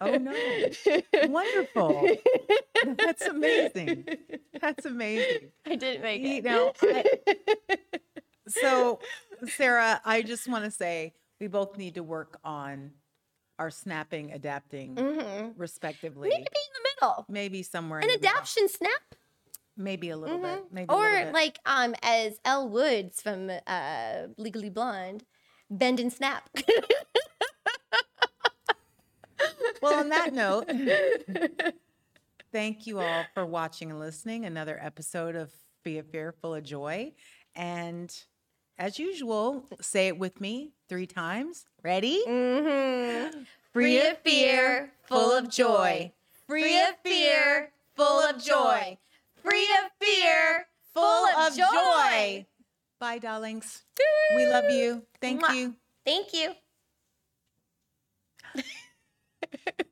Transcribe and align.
oh 0.00 0.16
no. 0.16 1.28
Wonderful. 1.28 2.08
That's 2.96 3.26
amazing. 3.26 4.06
That's 4.60 4.84
amazing. 4.86 5.50
I 5.66 5.76
didn't 5.76 6.02
make 6.02 6.22
You 6.22 6.34
it. 6.38 6.44
know, 6.44 6.72
I- 6.82 7.04
so 8.48 9.00
Sarah, 9.48 10.00
I 10.04 10.22
just 10.22 10.48
want 10.48 10.64
to 10.64 10.70
say 10.70 11.14
we 11.40 11.46
both 11.48 11.76
need 11.76 11.94
to 11.94 12.02
work 12.02 12.38
on 12.44 12.92
our 13.58 13.70
snapping, 13.70 14.32
adapting, 14.32 14.96
respectively. 15.56 16.28
Maybe 16.28 16.42
in 16.42 16.44
the 16.44 16.88
middle. 17.06 17.26
Maybe 17.28 17.62
somewhere 17.62 18.00
An 18.00 18.06
middle. 18.08 18.44
snap. 18.46 19.02
Maybe 19.76 20.10
a 20.10 20.16
little 20.16 20.38
bit. 20.38 20.64
Maybe 20.72 20.86
a 20.88 20.96
little 20.96 21.04
Or 21.20 21.24
bit. 21.26 21.32
like 21.34 21.58
um 21.66 21.94
as 22.02 22.38
Elle 22.44 22.68
Woods 22.68 23.22
from 23.22 23.50
uh 23.66 24.12
Legally 24.36 24.70
Blonde, 24.70 25.24
bend 25.70 26.00
and 26.00 26.12
snap. 26.12 26.48
Well, 29.80 29.94
on 29.94 30.08
that 30.08 30.32
note, 30.32 30.68
thank 32.52 32.86
you 32.86 32.98
all 32.98 33.24
for 33.32 33.46
watching 33.46 33.90
and 33.90 34.00
listening. 34.00 34.44
Another 34.44 34.76
episode 34.82 35.36
of 35.36 35.52
Free 35.82 35.98
of 35.98 36.06
Fear 36.08 36.32
Full 36.32 36.56
of 36.56 36.64
Joy. 36.64 37.12
And 37.54 38.12
as 38.76 38.98
usual, 38.98 39.64
say 39.80 40.08
it 40.08 40.18
with 40.18 40.40
me 40.40 40.72
three 40.88 41.06
times. 41.06 41.66
Ready? 41.84 42.22
mm-hmm. 42.26 43.42
Free 43.72 44.00
of 44.00 44.18
fear, 44.18 44.90
full 45.04 45.30
of 45.30 45.48
joy. 45.48 46.10
Free 46.48 46.80
of 46.80 46.96
fear, 47.04 47.70
full 47.94 48.20
of 48.20 48.42
joy. 48.42 48.98
Free 49.44 49.68
of 49.84 49.92
fear, 50.00 50.66
full 50.92 51.26
of 51.26 51.56
joy. 51.56 52.46
Bye, 53.00 53.18
darlings. 53.18 53.82
We 54.36 54.46
love 54.46 54.70
you. 54.70 55.02
Thank 55.20 55.42
Mwah. 55.42 55.54
you. 55.54 55.74
Thank 56.04 56.34
you. 56.34 56.54